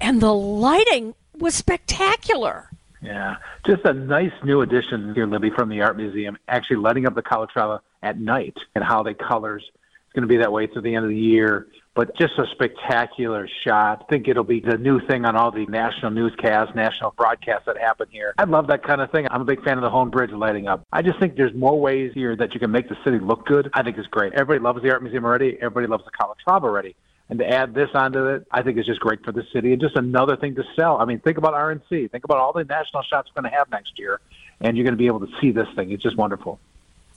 and 0.00 0.20
the 0.20 0.32
lighting 0.32 1.14
was 1.36 1.56
spectacular. 1.56 2.70
Yeah, 3.02 3.36
just 3.66 3.84
a 3.84 3.92
nice 3.92 4.32
new 4.44 4.60
addition 4.60 5.12
here, 5.14 5.26
Libby, 5.26 5.50
from 5.50 5.70
the 5.70 5.80
Art 5.80 5.96
Museum, 5.96 6.38
actually 6.46 6.76
lighting 6.76 7.06
up 7.06 7.14
the 7.14 7.22
Calatrava 7.22 7.80
at 8.02 8.18
night 8.18 8.56
and 8.76 8.84
how 8.84 9.02
they 9.02 9.14
colors. 9.14 9.64
It's 10.10 10.14
going 10.14 10.28
to 10.28 10.28
be 10.28 10.38
that 10.38 10.52
way 10.52 10.66
through 10.66 10.82
the 10.82 10.94
end 10.94 11.04
of 11.04 11.10
the 11.10 11.16
year 11.16 11.68
but 11.94 12.16
just 12.16 12.38
a 12.38 12.46
spectacular 12.52 13.48
shot. 13.64 14.04
I 14.06 14.10
think 14.10 14.28
it'll 14.28 14.44
be 14.44 14.60
the 14.60 14.78
new 14.78 15.04
thing 15.06 15.24
on 15.24 15.36
all 15.36 15.50
the 15.50 15.66
national 15.66 16.12
newscasts, 16.12 16.74
national 16.74 17.12
broadcasts 17.12 17.66
that 17.66 17.76
happen 17.78 18.06
here. 18.10 18.32
I 18.38 18.44
love 18.44 18.68
that 18.68 18.82
kind 18.84 19.00
of 19.00 19.10
thing. 19.10 19.26
I'm 19.30 19.40
a 19.40 19.44
big 19.44 19.62
fan 19.64 19.76
of 19.76 19.82
the 19.82 19.90
Hoan 19.90 20.10
Bridge 20.10 20.30
lighting 20.30 20.68
up. 20.68 20.86
I 20.92 21.02
just 21.02 21.18
think 21.18 21.36
there's 21.36 21.54
more 21.54 21.78
ways 21.78 22.12
here 22.14 22.36
that 22.36 22.54
you 22.54 22.60
can 22.60 22.70
make 22.70 22.88
the 22.88 22.96
city 23.04 23.18
look 23.18 23.44
good. 23.44 23.70
I 23.74 23.82
think 23.82 23.98
it's 23.98 24.06
great. 24.08 24.32
Everybody 24.34 24.60
loves 24.60 24.82
the 24.82 24.90
Art 24.90 25.02
Museum 25.02 25.24
already. 25.24 25.56
Everybody 25.56 25.88
loves 25.88 26.04
the 26.04 26.10
Calatrava 26.10 26.64
already. 26.64 26.94
And 27.28 27.38
to 27.38 27.48
add 27.48 27.74
this 27.74 27.90
onto 27.94 28.26
it, 28.26 28.46
I 28.50 28.62
think 28.62 28.78
is 28.78 28.86
just 28.86 29.00
great 29.00 29.24
for 29.24 29.30
the 29.30 29.44
city 29.52 29.72
and 29.72 29.80
just 29.80 29.96
another 29.96 30.36
thing 30.36 30.54
to 30.56 30.64
sell. 30.74 30.98
I 30.98 31.04
mean, 31.04 31.20
think 31.20 31.38
about 31.38 31.54
RNC. 31.54 32.10
Think 32.10 32.24
about 32.24 32.38
all 32.38 32.52
the 32.52 32.64
national 32.64 33.02
shots 33.02 33.30
we're 33.34 33.42
going 33.42 33.52
to 33.52 33.56
have 33.56 33.70
next 33.70 33.98
year, 33.98 34.20
and 34.60 34.76
you're 34.76 34.84
going 34.84 34.94
to 34.94 34.98
be 34.98 35.06
able 35.06 35.20
to 35.20 35.28
see 35.40 35.52
this 35.52 35.68
thing. 35.76 35.92
It's 35.92 36.02
just 36.02 36.16
wonderful. 36.16 36.58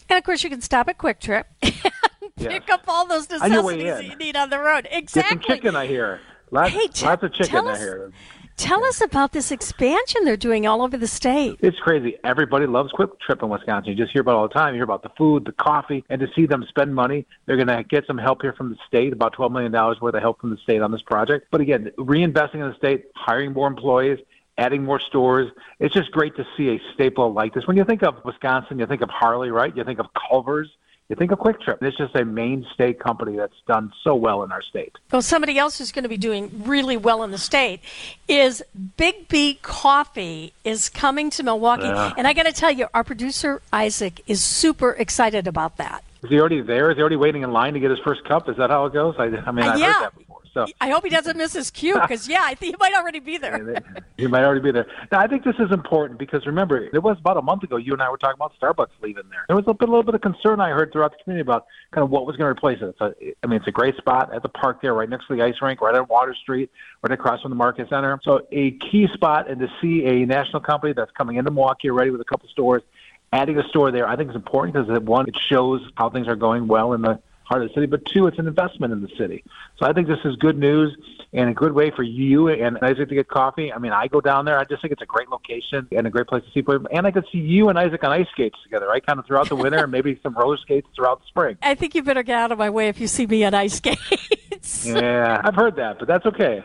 And 0.10 0.18
of 0.18 0.24
course, 0.24 0.44
you 0.44 0.50
can 0.50 0.62
stop 0.62 0.88
at 0.88 0.98
Kwik 0.98 1.20
Trip 1.20 1.48
pick 2.38 2.70
up 2.70 2.84
all 2.88 3.08
those 3.08 3.30
necessities 3.30 3.84
that 3.84 4.06
you 4.06 4.16
need 4.16 4.36
on 4.36 4.50
the 4.50 4.60
road. 4.60 4.88
Exactly. 4.92 5.38
Get 5.38 5.48
some 5.48 5.56
chicken, 5.56 5.76
I 5.76 5.88
hear. 5.88 6.20
Lots, 6.52 6.72
hey, 6.72 6.88
t- 6.88 7.06
lots 7.06 7.24
of 7.24 7.34
chicken, 7.34 7.68
us, 7.68 7.78
I 7.78 7.82
hear. 7.82 8.12
Tell 8.58 8.84
us 8.86 9.02
about 9.02 9.32
this 9.32 9.52
expansion 9.52 10.26
they're 10.26 10.38
doing 10.38 10.68
all 10.68 10.84
over 10.84 10.96
the 10.96 11.08
state. 11.08 11.58
It's 11.62 11.80
crazy. 11.80 12.18
Everybody 12.24 12.68
loves 12.68 12.92
Kwik 12.92 13.20
Trip 13.20 13.42
in 13.42 13.50
Wisconsin. 13.50 13.90
You 13.92 13.98
just 13.98 14.12
hear 14.12 14.22
about 14.22 14.34
it 14.34 14.36
all 14.36 14.48
the 14.48 14.54
time. 14.54 14.74
You 14.74 14.78
hear 14.78 14.84
about 14.84 15.02
the 15.02 15.10
food, 15.18 15.46
the 15.46 15.54
coffee, 15.54 16.04
and 16.10 16.22
to 16.22 16.28
see 16.36 16.46
them 16.46 16.64
spend 16.70 16.94
money, 16.94 17.26
they're 17.46 17.56
going 17.56 17.68
to 17.68 17.84
get 17.84 18.06
some 18.06 18.20
help 18.20 18.44
here 18.44 18.54
from 18.54 18.70
the 18.70 18.78
state, 18.88 19.12
about 19.12 19.36
$12 19.36 19.52
million 19.52 19.72
worth 19.72 20.14
of 20.14 20.22
help 20.22 20.40
from 20.40 20.52
the 20.52 20.58
state 20.58 20.82
on 20.84 20.92
this 20.92 21.02
project. 21.02 21.48
But 21.50 21.62
again, 21.62 21.92
reinvesting 21.98 22.56
in 22.56 22.70
the 22.70 22.76
state, 22.78 23.06
hiring 23.16 23.54
more 23.54 23.68
employees, 23.68 24.20
adding 24.60 24.84
more 24.84 25.00
stores. 25.00 25.50
It's 25.80 25.96
just 25.96 26.12
great 26.12 26.36
to 26.36 26.46
see 26.56 26.70
a 26.70 26.82
staple 26.94 27.34
like 27.34 27.56
this. 27.56 27.66
When 27.66 27.76
you 27.76 27.86
think 27.86 28.04
of 28.04 28.24
Wisconsin, 28.24 28.78
you 28.78 28.86
think 28.86 29.02
of 29.02 29.10
Harley, 29.10 29.50
right? 29.50 29.76
You 29.76 29.84
think 29.84 30.00
of 30.00 30.08
Culver's. 30.30 30.70
You 31.10 31.18
think 31.18 31.32
of 31.32 31.40
Kwik 31.40 31.60
Trip. 31.62 31.84
It's 31.84 31.98
just 31.98 32.16
a 32.16 32.24
mainstay 32.24 32.94
company 32.94 33.36
that's 33.36 33.54
done 33.68 33.92
so 34.04 34.16
well 34.16 34.44
in 34.44 34.52
our 34.52 34.62
state. 34.62 34.94
Well, 35.12 35.22
somebody 35.22 35.60
else 35.60 35.78
who's 35.78 35.92
going 35.92 36.04
to 36.04 36.10
be 36.10 36.18
doing 36.18 36.64
really 36.64 36.98
well 36.98 37.24
in 37.24 37.32
the 37.32 37.38
state 37.38 37.82
is 38.28 38.64
Biggby 38.98 39.62
Coffee 39.62 40.54
is 40.64 40.90
coming 40.90 41.30
to 41.32 41.44
Milwaukee. 41.44 41.84
Yeah. 41.84 42.14
And 42.18 42.26
I 42.26 42.34
got 42.34 42.46
to 42.46 42.54
tell 42.54 42.72
you, 42.72 42.88
our 42.94 43.04
producer, 43.04 43.62
Isaac, 43.74 44.22
is 44.28 44.44
super 44.44 44.92
excited 44.92 45.46
about 45.46 45.78
that. 45.78 46.04
Is 46.24 46.30
he 46.30 46.40
already 46.40 46.62
there? 46.62 46.90
Is 46.90 46.96
he 46.96 47.02
already 47.02 47.18
waiting 47.18 47.44
in 47.44 47.52
line 47.52 47.74
to 47.74 47.82
get 47.82 47.90
his 47.90 48.00
first 48.00 48.24
cup? 48.24 48.48
Is 48.48 48.56
that 48.56 48.70
how 48.70 48.86
it 48.86 48.94
goes? 48.94 49.16
I, 49.20 49.26
I 49.26 49.52
mean, 49.52 49.66
I've 49.66 49.80
yeah. 49.80 50.08
Heard 50.56 50.62
that 50.62 50.66
before. 50.66 50.68
So 50.68 50.74
I 50.82 50.90
hope 50.90 51.04
he 51.04 51.10
doesn't 51.10 51.38
miss 51.38 51.54
his 51.54 51.72
cue 51.72 52.00
because, 52.00 52.28
yeah, 52.28 52.42
I 52.44 52.56
think 52.56 52.76
he 52.76 52.78
might 52.80 52.94
already 52.94 53.20
be 53.20 53.38
there. 53.38 53.82
he 54.18 54.28
might 54.28 54.44
already 54.44 54.62
be 54.62 54.72
there. 54.72 54.88
Now, 55.12 55.20
I 55.20 55.28
think 55.28 55.44
this 55.44 55.56
is 55.60 55.72
important 55.72 56.20
because 56.20 56.46
remember, 56.46 56.90
it 56.94 57.04
was 57.04 57.18
about 57.20 57.38
a 57.38 57.42
month 57.42 57.64
ago. 57.64 57.78
You 57.78 57.94
and 57.94 58.02
I 58.02 58.10
were 58.10 58.18
talking 58.18 58.36
about 58.36 58.54
Starbucks 58.60 58.92
leaving 59.02 59.24
there. 59.30 59.46
There 59.48 59.56
was 59.56 59.66
a, 59.68 59.74
bit, 59.74 59.90
a 59.90 59.92
little 59.92 60.04
bit 60.04 60.16
of 60.16 60.22
concern 60.22 60.60
I 60.60 60.70
heard 60.70 60.92
throughout 60.92 61.12
the 61.12 61.24
community 61.24 61.42
about 61.42 61.66
kind 61.92 62.04
of 62.04 62.10
what 62.10 62.26
was 62.26 62.36
going 62.36 62.54
to 62.54 62.58
replace 62.58 62.80
it. 62.82 62.96
A, 63.00 63.36
I 63.44 63.48
mean, 63.48 63.58
it's 63.58 63.68
a 63.68 63.72
great 63.72 63.98
spot 63.98 64.34
at 64.34 64.44
the 64.44 64.50
park 64.50 64.82
there, 64.82 64.94
right 64.94 65.10
next 65.10 65.28
to 65.28 65.36
the 65.36 65.44
ice 65.44 65.56
rink, 65.62 65.82
right 65.82 65.96
on 65.96 66.08
Water 66.08 66.36
Street, 66.36 66.70
right 67.02 67.12
across 67.12 67.42
from 67.42 67.52
the 67.52 67.56
Marcus 67.56 67.90
Center. 67.90 68.20
So 68.24 68.48
a 68.52 68.72
key 68.72 69.08
spot, 69.14 69.50
and 69.50 69.60
to 69.60 69.68
see 69.82 70.06
a 70.06 70.26
national 70.26 70.62
company 70.62 70.94
that's 70.94 71.12
coming 71.12 71.38
into 71.38 71.52
Milwaukee 71.52 71.90
already 71.90 72.12
with 72.12 72.22
a 72.22 72.26
couple 72.26 72.48
stores, 72.50 72.84
adding 73.32 73.58
a 73.58 73.68
store 73.70 73.92
there, 73.92 74.08
I 74.08 74.16
think 74.16 74.30
is 74.30 74.36
important 74.36 74.74
because 74.74 75.02
one, 75.02 75.28
it 75.28 75.36
shows 75.50 75.82
how 75.96 76.10
things 76.10 76.28
are 76.28 76.36
going 76.36 76.68
well 76.68 76.94
in 76.94 77.02
the 77.02 77.20
heart 77.44 77.62
of 77.62 77.70
the 77.70 77.74
city, 77.74 77.86
but 77.86 78.06
two, 78.06 78.28
it's 78.28 78.40
an 78.40 78.48
investment 78.48 78.94
in 78.94 79.02
the 79.02 79.10
city. 79.18 79.44
So 79.78 79.86
I 79.86 79.94
think 79.94 80.08
this 80.08 80.20
is 80.26 80.36
good 80.38 80.58
news 80.58 80.96
and 81.34 81.50
a 81.50 81.54
good 81.54 81.74
way 81.74 81.92
for 81.92 82.04
you 82.04 82.48
and 82.48 82.78
Isaac 82.82 83.10
to 83.10 83.16
get 83.16 83.28
coffee. 83.28 83.74
I 83.74 83.80
mean, 83.80 83.92
I 83.92 84.08
go 84.08 84.22
down 84.22 84.46
there. 84.46 84.58
I 84.58 84.64
just 84.66 84.82
think 84.82 84.92
it's 84.92 85.02
a 85.02 85.06
great 85.06 85.30
location 85.30 85.88
and 85.92 86.08
a 86.08 86.10
great 86.10 86.28
place 86.28 86.44
to 86.44 86.50
see 86.50 86.62
people. 86.62 86.88
And 86.92 87.08
I 87.08 87.12
could 87.12 87.26
see 87.32 87.40
you 87.40 87.70
and 87.70 87.78
Isaac 87.78 88.04
on 88.04 88.12
ice 88.12 88.28
skates 88.32 88.58
together, 88.64 88.88
right? 88.88 89.06
Kind 89.06 89.20
of 89.20 89.26
throughout 89.26 89.50
the 89.50 89.56
winter 89.56 89.84
and 89.84 89.92
maybe 89.92 90.20
some 90.24 90.36
roller 90.36 90.58
skates 90.58 90.88
throughout 90.96 91.22
the 91.22 91.28
spring. 91.28 91.58
I 91.62 91.76
think 91.76 91.96
you 91.96 92.04
better 92.04 92.24
get 92.24 92.38
out 92.38 92.52
of 92.52 92.58
my 92.58 92.70
way 92.70 92.88
if 92.88 93.00
you 93.00 93.08
see 93.08 93.26
me 93.26 93.44
on 93.44 93.54
ice 93.54 93.76
skates. 93.76 94.86
Yeah, 94.86 95.42
I've 95.44 95.56
heard 95.56 95.76
that, 95.78 96.00
but 96.00 96.08
that's 96.08 96.26
okay. 96.26 96.64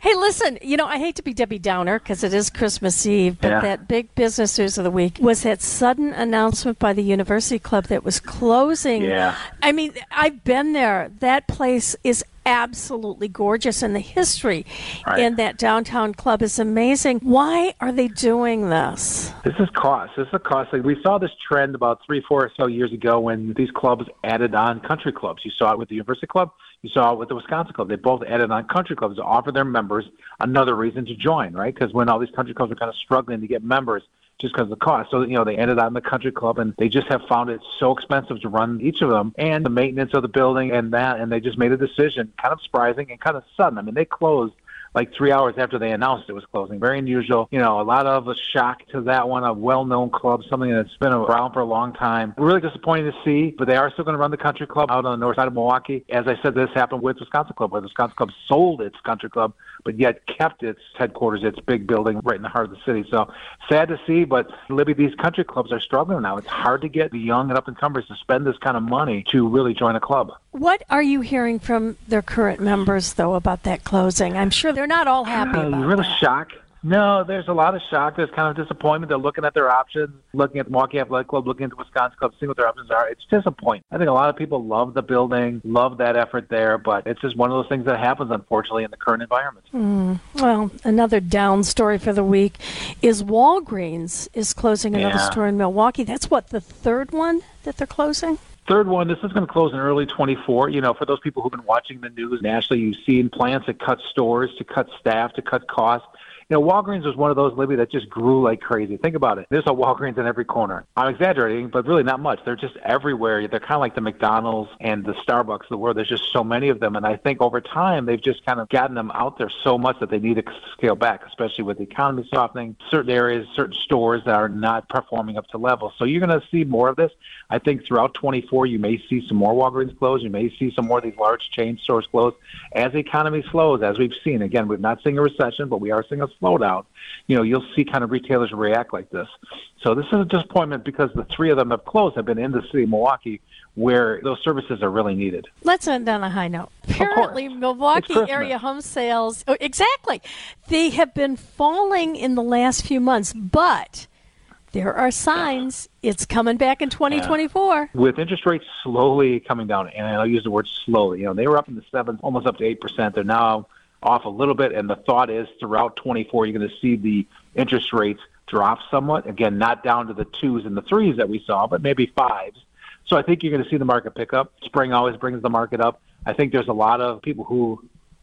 Hey, 0.00 0.14
listen, 0.14 0.58
you 0.62 0.76
know, 0.76 0.86
I 0.86 0.98
hate 0.98 1.16
to 1.16 1.22
be 1.22 1.34
Debbie 1.34 1.58
Downer 1.58 1.98
because 1.98 2.24
it 2.24 2.32
is 2.34 2.50
Christmas 2.50 3.04
Eve, 3.06 3.38
but 3.40 3.48
Yeah. 3.48 3.60
that 3.60 3.86
big 3.88 4.14
business 4.14 4.58
news 4.58 4.78
of 4.78 4.84
the 4.84 4.90
week 4.90 5.18
was 5.20 5.42
that 5.42 5.60
sudden 5.60 6.12
announcement 6.14 6.78
by 6.78 6.92
the 6.92 7.02
University 7.02 7.58
Club 7.58 7.84
that 7.84 8.02
was 8.04 8.18
closing. 8.20 9.02
Yeah. 9.02 9.34
I 9.62 9.72
mean, 9.72 9.92
I've 10.10 10.42
been 10.44 10.72
there. 10.72 11.10
That 11.20 11.46
place 11.48 11.96
is 12.02 12.24
absolutely 12.46 13.28
gorgeous, 13.28 13.82
and 13.82 13.94
the 13.94 14.00
history 14.00 14.64
Right. 15.06 15.18
in 15.20 15.36
that 15.36 15.58
downtown 15.58 16.14
club 16.14 16.40
is 16.42 16.58
amazing. 16.58 17.20
Why 17.22 17.74
are 17.80 17.92
they 17.92 18.08
doing 18.08 18.70
this? 18.70 19.32
This 19.44 19.54
is 19.60 19.68
cost. 19.74 20.12
This 20.16 20.26
is 20.26 20.34
a 20.34 20.38
cost. 20.38 20.72
Like 20.72 20.82
we 20.82 20.96
saw 21.02 21.18
this 21.18 21.30
trend 21.46 21.74
about 21.74 22.00
three, 22.06 22.22
four 22.26 22.42
or 22.46 22.50
so 22.58 22.66
years 22.66 22.92
ago 22.92 23.20
when 23.20 23.52
these 23.54 23.70
clubs 23.70 24.06
added 24.24 24.54
on 24.54 24.80
country 24.80 25.12
clubs. 25.12 25.44
You 25.44 25.50
saw 25.50 25.72
it 25.72 25.78
with 25.78 25.90
the 25.90 25.96
University 25.96 26.26
Club. 26.26 26.50
You 26.82 26.88
saw 26.90 27.12
it 27.12 27.18
with 27.18 27.28
the 27.28 27.34
Wisconsin 27.34 27.74
Club. 27.74 27.88
They 27.88 27.96
both 27.96 28.22
added 28.22 28.50
on 28.50 28.66
country 28.66 28.96
clubs 28.96 29.16
to 29.16 29.22
offer 29.22 29.52
their 29.52 29.64
members 29.64 30.06
another 30.38 30.74
reason 30.74 31.04
to 31.06 31.14
join, 31.14 31.52
right? 31.52 31.74
Because 31.74 31.92
when 31.92 32.08
all 32.08 32.18
these 32.18 32.30
country 32.30 32.54
clubs 32.54 32.70
were 32.70 32.76
kind 32.76 32.88
of 32.88 32.96
struggling 32.96 33.40
to 33.42 33.46
get 33.46 33.62
members 33.62 34.02
just 34.40 34.54
because 34.54 34.64
of 34.64 34.70
the 34.70 34.76
cost. 34.76 35.10
So, 35.10 35.20
you 35.20 35.34
know, 35.34 35.44
they 35.44 35.56
ended 35.56 35.78
on 35.78 35.92
the 35.92 36.00
country 36.00 36.32
club 36.32 36.58
and 36.58 36.74
they 36.78 36.88
just 36.88 37.06
have 37.08 37.20
found 37.28 37.50
it 37.50 37.60
so 37.78 37.92
expensive 37.92 38.40
to 38.40 38.48
run 38.48 38.80
each 38.80 39.02
of 39.02 39.10
them 39.10 39.34
and 39.36 39.64
the 39.64 39.70
maintenance 39.70 40.14
of 40.14 40.22
the 40.22 40.28
building 40.28 40.72
and 40.72 40.94
that. 40.94 41.20
And 41.20 41.30
they 41.30 41.40
just 41.40 41.58
made 41.58 41.72
a 41.72 41.76
decision, 41.76 42.32
kind 42.40 42.52
of 42.52 42.62
surprising 42.62 43.10
and 43.10 43.20
kind 43.20 43.36
of 43.36 43.44
sudden. 43.56 43.78
I 43.78 43.82
mean, 43.82 43.94
they 43.94 44.06
closed 44.06 44.54
like 44.94 45.12
three 45.16 45.32
hours 45.32 45.54
after 45.58 45.78
they 45.78 45.92
announced 45.92 46.28
it 46.28 46.32
was 46.32 46.44
closing. 46.52 46.80
Very 46.80 46.98
unusual. 46.98 47.48
You 47.50 47.60
know, 47.60 47.80
a 47.80 47.82
lot 47.82 48.06
of 48.06 48.28
a 48.28 48.34
shock 48.54 48.78
to 48.92 49.02
that 49.02 49.28
one, 49.28 49.44
a 49.44 49.52
well-known 49.52 50.10
club, 50.10 50.42
something 50.48 50.70
that's 50.70 50.96
been 51.00 51.12
around 51.12 51.52
for 51.52 51.60
a 51.60 51.64
long 51.64 51.92
time. 51.92 52.34
Really 52.36 52.60
disappointing 52.60 53.10
to 53.10 53.18
see, 53.24 53.54
but 53.56 53.68
they 53.68 53.76
are 53.76 53.90
still 53.92 54.04
going 54.04 54.14
to 54.14 54.18
run 54.18 54.30
the 54.30 54.36
country 54.36 54.66
club 54.66 54.90
out 54.90 55.04
on 55.04 55.18
the 55.18 55.24
north 55.24 55.36
side 55.36 55.46
of 55.46 55.54
Milwaukee. 55.54 56.04
As 56.10 56.26
I 56.26 56.34
said, 56.42 56.54
this 56.54 56.70
happened 56.74 57.02
with 57.02 57.18
Wisconsin 57.20 57.54
Club, 57.56 57.72
where 57.72 57.80
Wisconsin 57.80 58.16
Club 58.16 58.30
sold 58.48 58.80
its 58.80 58.96
country 59.04 59.30
club, 59.30 59.52
but 59.84 59.98
yet 59.98 60.26
kept 60.26 60.62
its 60.62 60.80
headquarters, 60.96 61.42
its 61.42 61.58
big 61.60 61.86
building 61.86 62.20
right 62.22 62.36
in 62.36 62.42
the 62.42 62.48
heart 62.48 62.66
of 62.66 62.70
the 62.70 62.78
city. 62.84 63.04
So 63.10 63.32
sad 63.68 63.88
to 63.88 63.98
see, 64.06 64.24
but 64.24 64.50
Libby, 64.68 64.92
these 64.94 65.14
country 65.16 65.44
clubs 65.44 65.72
are 65.72 65.80
struggling 65.80 66.22
now. 66.22 66.36
It's 66.36 66.46
hard 66.46 66.82
to 66.82 66.88
get 66.88 67.10
the 67.10 67.18
young 67.18 67.48
and 67.48 67.58
up-and-comers 67.58 68.06
to 68.08 68.16
spend 68.16 68.46
this 68.46 68.56
kind 68.58 68.76
of 68.76 68.82
money 68.82 69.24
to 69.30 69.48
really 69.48 69.74
join 69.74 69.96
a 69.96 70.00
club. 70.00 70.32
What 70.52 70.82
are 70.90 71.02
you 71.02 71.20
hearing 71.20 71.58
from 71.58 71.96
their 72.08 72.22
current 72.22 72.60
members, 72.60 73.14
though, 73.14 73.34
about 73.34 73.62
that 73.64 73.84
closing? 73.84 74.36
I'm 74.36 74.50
sure 74.50 74.72
they're 74.72 74.86
not 74.86 75.06
all 75.06 75.24
happy 75.24 75.58
Uh, 75.58 75.68
about 75.68 75.84
really 75.86 76.02
that. 76.02 76.18
shock. 76.18 76.52
No, 76.82 77.24
there's 77.24 77.46
a 77.48 77.52
lot 77.52 77.74
of 77.74 77.82
shock. 77.90 78.16
There's 78.16 78.30
kind 78.30 78.48
of 78.48 78.56
disappointment. 78.56 79.10
They're 79.10 79.18
looking 79.18 79.44
at 79.44 79.52
their 79.52 79.70
options, 79.70 80.10
looking 80.32 80.60
at 80.60 80.66
the 80.66 80.72
Milwaukee 80.72 80.98
Athletic 80.98 81.28
Club, 81.28 81.46
looking 81.46 81.64
at 81.64 81.70
the 81.70 81.76
Wisconsin 81.76 82.16
Club, 82.18 82.32
seeing 82.40 82.48
what 82.48 82.56
their 82.56 82.66
options 82.66 82.90
are. 82.90 83.06
It's 83.08 83.24
disappointing. 83.30 83.84
I 83.90 83.98
think 83.98 84.08
a 84.08 84.12
lot 84.14 84.30
of 84.30 84.36
people 84.36 84.64
love 84.64 84.94
the 84.94 85.02
building, 85.02 85.60
love 85.62 85.98
that 85.98 86.16
effort 86.16 86.46
there, 86.48 86.78
but 86.78 87.06
it's 87.06 87.20
just 87.20 87.36
one 87.36 87.50
of 87.50 87.56
those 87.56 87.68
things 87.68 87.84
that 87.84 87.98
happens, 87.98 88.30
unfortunately, 88.30 88.84
in 88.84 88.90
the 88.90 88.96
current 88.96 89.22
environment. 89.22 89.66
Hmm. 89.72 90.14
Well, 90.36 90.70
another 90.82 91.20
down 91.20 91.64
story 91.64 91.98
for 91.98 92.14
the 92.14 92.24
week 92.24 92.54
is 93.02 93.22
Walgreens 93.22 94.28
is 94.32 94.54
closing 94.54 94.94
another 94.94 95.16
Yeah. 95.16 95.30
store 95.30 95.46
in 95.46 95.58
Milwaukee. 95.58 96.04
That's 96.04 96.30
what 96.30 96.48
the 96.48 96.60
third 96.60 97.12
one 97.12 97.42
that 97.64 97.76
they're 97.76 97.86
closing. 97.86 98.38
Third 98.68 98.86
one, 98.86 99.08
this 99.08 99.18
is 99.22 99.32
going 99.32 99.46
to 99.46 99.52
close 99.52 99.72
in 99.72 99.78
early 99.80 100.06
24. 100.06 100.68
You 100.68 100.80
know, 100.80 100.94
for 100.94 101.04
those 101.04 101.18
people 101.20 101.42
who've 101.42 101.50
been 101.50 101.64
watching 101.64 102.00
the 102.00 102.08
news 102.10 102.40
nationally, 102.40 102.80
you've 102.82 102.96
seen 103.04 103.28
plans 103.28 103.64
to 103.66 103.74
cut 103.74 103.98
stores, 104.10 104.50
to 104.58 104.64
cut 104.64 104.88
staff, 104.98 105.32
to 105.34 105.42
cut 105.42 105.66
costs. 105.68 106.06
You 106.50 106.58
know, 106.58 106.62
Walgreens 106.66 107.04
was 107.04 107.14
one 107.14 107.30
of 107.30 107.36
those, 107.36 107.56
Libby, 107.56 107.76
that 107.76 107.92
just 107.92 108.10
grew 108.10 108.42
like 108.42 108.60
crazy. 108.60 108.96
Think 108.96 109.14
about 109.14 109.38
it. 109.38 109.46
There's 109.50 109.68
a 109.68 109.72
Walgreens 109.72 110.18
in 110.18 110.26
every 110.26 110.44
corner. 110.44 110.84
I'm 110.96 111.06
exaggerating, 111.06 111.68
but 111.68 111.86
really 111.86 112.02
not 112.02 112.18
much. 112.18 112.40
They're 112.44 112.56
just 112.56 112.76
everywhere. 112.78 113.46
They're 113.46 113.60
kind 113.60 113.74
of 113.74 113.80
like 113.80 113.94
the 113.94 114.00
McDonald's 114.00 114.68
and 114.80 115.04
the 115.04 115.12
Starbucks 115.12 115.62
of 115.62 115.68
the 115.70 115.76
world. 115.76 115.96
There's 115.96 116.08
just 116.08 116.24
so 116.32 116.42
many 116.42 116.68
of 116.68 116.80
them. 116.80 116.96
And 116.96 117.06
I 117.06 117.18
think 117.18 117.40
over 117.40 117.60
time, 117.60 118.04
they've 118.04 118.20
just 118.20 118.44
kind 118.44 118.58
of 118.58 118.68
gotten 118.68 118.96
them 118.96 119.12
out 119.12 119.38
there 119.38 119.48
so 119.62 119.78
much 119.78 120.00
that 120.00 120.10
they 120.10 120.18
need 120.18 120.44
to 120.44 120.52
scale 120.72 120.96
back, 120.96 121.24
especially 121.24 121.62
with 121.62 121.78
the 121.78 121.84
economy 121.84 122.28
softening, 122.34 122.74
certain 122.90 123.12
areas, 123.12 123.46
certain 123.54 123.76
stores 123.84 124.22
that 124.26 124.34
are 124.34 124.48
not 124.48 124.88
performing 124.88 125.38
up 125.38 125.46
to 125.48 125.58
level. 125.58 125.92
So 125.98 126.04
you're 126.04 126.26
going 126.26 126.40
to 126.40 126.44
see 126.50 126.64
more 126.64 126.88
of 126.88 126.96
this. 126.96 127.12
I 127.48 127.60
think 127.60 127.86
throughout 127.86 128.14
24, 128.14 128.66
you 128.66 128.80
may 128.80 129.00
see 129.08 129.24
some 129.28 129.36
more 129.36 129.54
Walgreens 129.54 129.96
close. 129.96 130.20
You 130.20 130.30
may 130.30 130.52
see 130.58 130.72
some 130.74 130.86
more 130.86 130.98
of 130.98 131.04
these 131.04 131.16
large 131.16 131.48
chain 131.52 131.78
stores 131.84 132.08
close 132.10 132.34
as 132.72 132.90
the 132.90 132.98
economy 132.98 133.44
slows, 133.52 133.84
as 133.84 133.98
we've 133.98 134.10
seen. 134.24 134.42
Again, 134.42 134.66
we're 134.66 134.78
not 134.78 134.98
seeing 135.04 135.16
a 135.16 135.22
recession, 135.22 135.68
but 135.68 135.80
we 135.80 135.92
are 135.92 136.04
seeing 136.08 136.22
a 136.22 136.28
slowdown. 136.40 136.84
You 137.26 137.36
know, 137.36 137.42
you'll 137.42 137.66
see 137.76 137.84
kind 137.84 138.02
of 138.02 138.10
retailers 138.10 138.52
react 138.52 138.92
like 138.92 139.10
this. 139.10 139.28
So 139.82 139.94
this 139.94 140.06
is 140.06 140.20
a 140.20 140.24
disappointment 140.24 140.84
because 140.84 141.10
the 141.14 141.24
three 141.24 141.50
of 141.50 141.56
them 141.56 141.70
have 141.70 141.84
closed, 141.84 142.16
have 142.16 142.24
been 142.24 142.38
in 142.38 142.52
the 142.52 142.62
city 142.62 142.84
of 142.84 142.90
Milwaukee 142.90 143.40
where 143.74 144.20
those 144.22 144.38
services 144.42 144.82
are 144.82 144.90
really 144.90 145.14
needed. 145.14 145.46
Let's 145.62 145.86
end 145.86 146.08
on 146.08 146.22
a 146.22 146.30
high 146.30 146.48
note. 146.48 146.70
Apparently. 146.88 147.48
Milwaukee 147.48 148.14
area 148.28 148.58
home 148.58 148.80
sales, 148.80 149.44
oh, 149.46 149.56
exactly, 149.60 150.20
they 150.68 150.90
have 150.90 151.14
been 151.14 151.36
falling 151.36 152.16
in 152.16 152.34
the 152.34 152.42
last 152.42 152.84
few 152.84 153.00
months, 153.00 153.32
but 153.32 154.06
there 154.72 154.94
are 154.94 155.10
signs 155.10 155.88
it's 156.02 156.26
coming 156.26 156.56
back 156.56 156.82
in 156.82 156.90
2024. 156.90 157.90
with 157.94 158.18
interest 158.18 158.46
rates 158.46 158.64
slowly 158.82 159.40
coming 159.40 159.66
down, 159.66 159.88
and 159.88 160.06
I'll 160.06 160.26
use 160.26 160.44
the 160.44 160.50
word 160.50 160.68
slowly. 160.84 161.20
You 161.20 161.26
know, 161.26 161.34
they 161.34 161.46
were 161.46 161.56
up 161.56 161.68
in 161.68 161.74
the 161.74 161.84
sevens, 161.90 162.20
almost 162.22 162.46
up 162.46 162.58
to 162.58 162.64
eight 162.64 162.80
percent. 162.80 163.14
They're 163.14 163.24
now 163.24 163.66
off 164.02 164.24
a 164.24 164.28
little 164.28 164.54
bit, 164.54 164.72
and 164.72 164.88
the 164.88 164.96
thought 164.96 165.30
is 165.30 165.46
throughout 165.58 165.96
24, 165.96 166.46
you're 166.46 166.58
going 166.58 166.68
to 166.68 166.76
see 166.80 166.96
the 166.96 167.26
interest 167.54 167.92
rates 167.92 168.20
drop 168.46 168.78
somewhat. 168.90 169.26
Again, 169.26 169.58
not 169.58 169.84
down 169.84 170.06
to 170.08 170.14
the 170.14 170.24
twos 170.24 170.64
and 170.64 170.76
the 170.76 170.82
threes 170.82 171.16
that 171.16 171.28
we 171.28 171.42
saw, 171.46 171.66
but 171.66 171.82
maybe 171.82 172.06
fives. 172.06 172.58
So 173.06 173.16
I 173.16 173.22
think 173.22 173.42
you're 173.42 173.52
going 173.52 173.64
to 173.64 173.68
see 173.68 173.76
the 173.76 173.84
market 173.84 174.14
pick 174.14 174.32
up. 174.32 174.52
Spring 174.64 174.92
always 174.92 175.16
brings 175.16 175.42
the 175.42 175.50
market 175.50 175.80
up. 175.80 176.00
I 176.24 176.32
think 176.32 176.52
there's 176.52 176.68
a 176.68 176.72
lot 176.72 177.00
of 177.00 177.22
people 177.22 177.44
who 177.44 177.82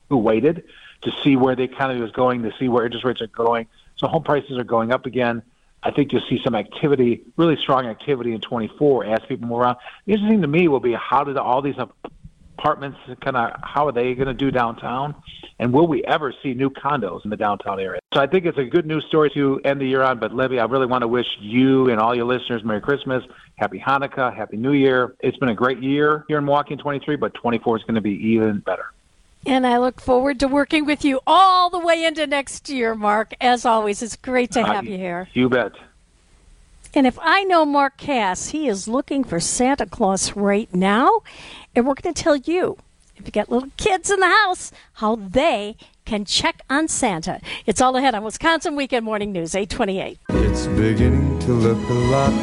who 0.09 0.17
waited 0.17 0.63
to 1.01 1.11
see 1.23 1.35
where 1.35 1.55
the 1.55 1.63
economy 1.63 2.01
was 2.01 2.11
going, 2.11 2.43
to 2.43 2.53
see 2.57 2.69
where 2.69 2.85
interest 2.85 3.05
rates 3.05 3.21
are 3.21 3.27
going. 3.27 3.67
So 3.97 4.07
home 4.07 4.23
prices 4.23 4.57
are 4.57 4.63
going 4.63 4.91
up 4.91 5.05
again. 5.05 5.43
I 5.83 5.91
think 5.91 6.11
you'll 6.11 6.23
see 6.29 6.39
some 6.43 6.55
activity, 6.55 7.21
really 7.35 7.55
strong 7.57 7.85
activity 7.85 8.33
in 8.33 8.41
24 8.41 9.05
as 9.05 9.19
people 9.27 9.47
move 9.47 9.59
around. 9.59 9.77
The 10.05 10.13
interesting 10.13 10.41
to 10.41 10.47
me 10.47 10.67
will 10.67 10.79
be 10.79 10.93
how 10.93 11.23
did 11.23 11.37
all 11.37 11.61
these 11.61 11.77
apartments 12.57 12.97
kind 13.21 13.37
of 13.37 13.51
how 13.63 13.87
are 13.87 13.91
they 13.91 14.13
going 14.15 14.27
to 14.27 14.33
do 14.33 14.51
downtown, 14.51 15.15
and 15.59 15.73
will 15.73 15.87
we 15.87 16.03
ever 16.05 16.33
see 16.43 16.53
new 16.53 16.69
condos 16.69 17.23
in 17.23 17.29
the 17.29 17.37
downtown 17.37 17.79
area? 17.79 17.99
So 18.13 18.19
I 18.19 18.27
think 18.27 18.45
it's 18.45 18.57
a 18.57 18.65
good 18.65 18.85
news 18.85 19.05
story 19.07 19.29
to 19.31 19.59
end 19.63 19.81
the 19.81 19.85
year 19.85 20.01
on. 20.01 20.19
But 20.19 20.33
Libby, 20.33 20.59
I 20.59 20.65
really 20.65 20.85
want 20.85 21.03
to 21.03 21.07
wish 21.07 21.27
you 21.39 21.89
and 21.89 21.99
all 21.99 22.15
your 22.15 22.25
listeners 22.25 22.63
Merry 22.63 22.81
Christmas, 22.81 23.23
Happy 23.55 23.79
Hanukkah, 23.79 24.35
Happy 24.35 24.57
New 24.57 24.73
Year. 24.73 25.15
It's 25.19 25.37
been 25.37 25.49
a 25.49 25.55
great 25.55 25.81
year 25.81 26.25
here 26.27 26.37
in 26.37 26.45
Milwaukee 26.45 26.73
in 26.73 26.79
23, 26.79 27.15
but 27.15 27.33
24 27.33 27.77
is 27.77 27.83
going 27.83 27.95
to 27.95 28.01
be 28.01 28.15
even 28.29 28.59
better. 28.59 28.85
And 29.45 29.65
I 29.65 29.77
look 29.77 30.01
forward 30.01 30.39
to 30.41 30.47
working 30.47 30.85
with 30.85 31.05
you 31.05 31.21
all 31.25 31.69
the 31.69 31.79
way 31.79 32.03
into 32.03 32.27
next 32.27 32.69
year, 32.69 32.95
Mark. 32.95 33.33
As 33.39 33.65
always, 33.65 34.01
it's 34.01 34.15
great 34.15 34.51
to 34.51 34.63
have 34.63 34.85
uh, 34.85 34.89
you 34.89 34.97
here. 34.97 35.29
You 35.33 35.47
bet. 35.47 35.73
And 36.93 37.05
if 37.05 37.19
I 37.21 37.43
know 37.43 37.63
Mark 37.63 37.97
Cass, 37.97 38.49
he 38.49 38.67
is 38.67 38.87
looking 38.87 39.23
for 39.23 39.39
Santa 39.39 39.85
Claus 39.85 40.35
right 40.35 40.73
now. 40.73 41.21
And 41.77 41.85
we're 41.85 41.93
going 41.93 42.11
to 42.11 42.23
tell 42.23 42.35
you, 42.35 42.75
if 43.17 43.27
you 43.27 43.31
got 43.31 43.51
little 43.51 43.69
kids 43.77 44.09
in 44.09 44.19
the 44.19 44.25
house, 44.25 44.71
how 44.93 45.15
they 45.15 45.77
can 46.05 46.25
check 46.25 46.63
on 46.71 46.87
Santa. 46.87 47.39
It's 47.67 47.79
all 47.79 47.95
ahead 47.95 48.15
on 48.15 48.23
Wisconsin 48.23 48.75
Weekend 48.75 49.05
Morning 49.05 49.31
News, 49.31 49.53
828. 49.53 50.17
It's 50.29 50.65
beginning 50.65 51.37
to 51.41 51.51
look 51.51 51.77
a 51.87 51.93
lot 51.93 52.33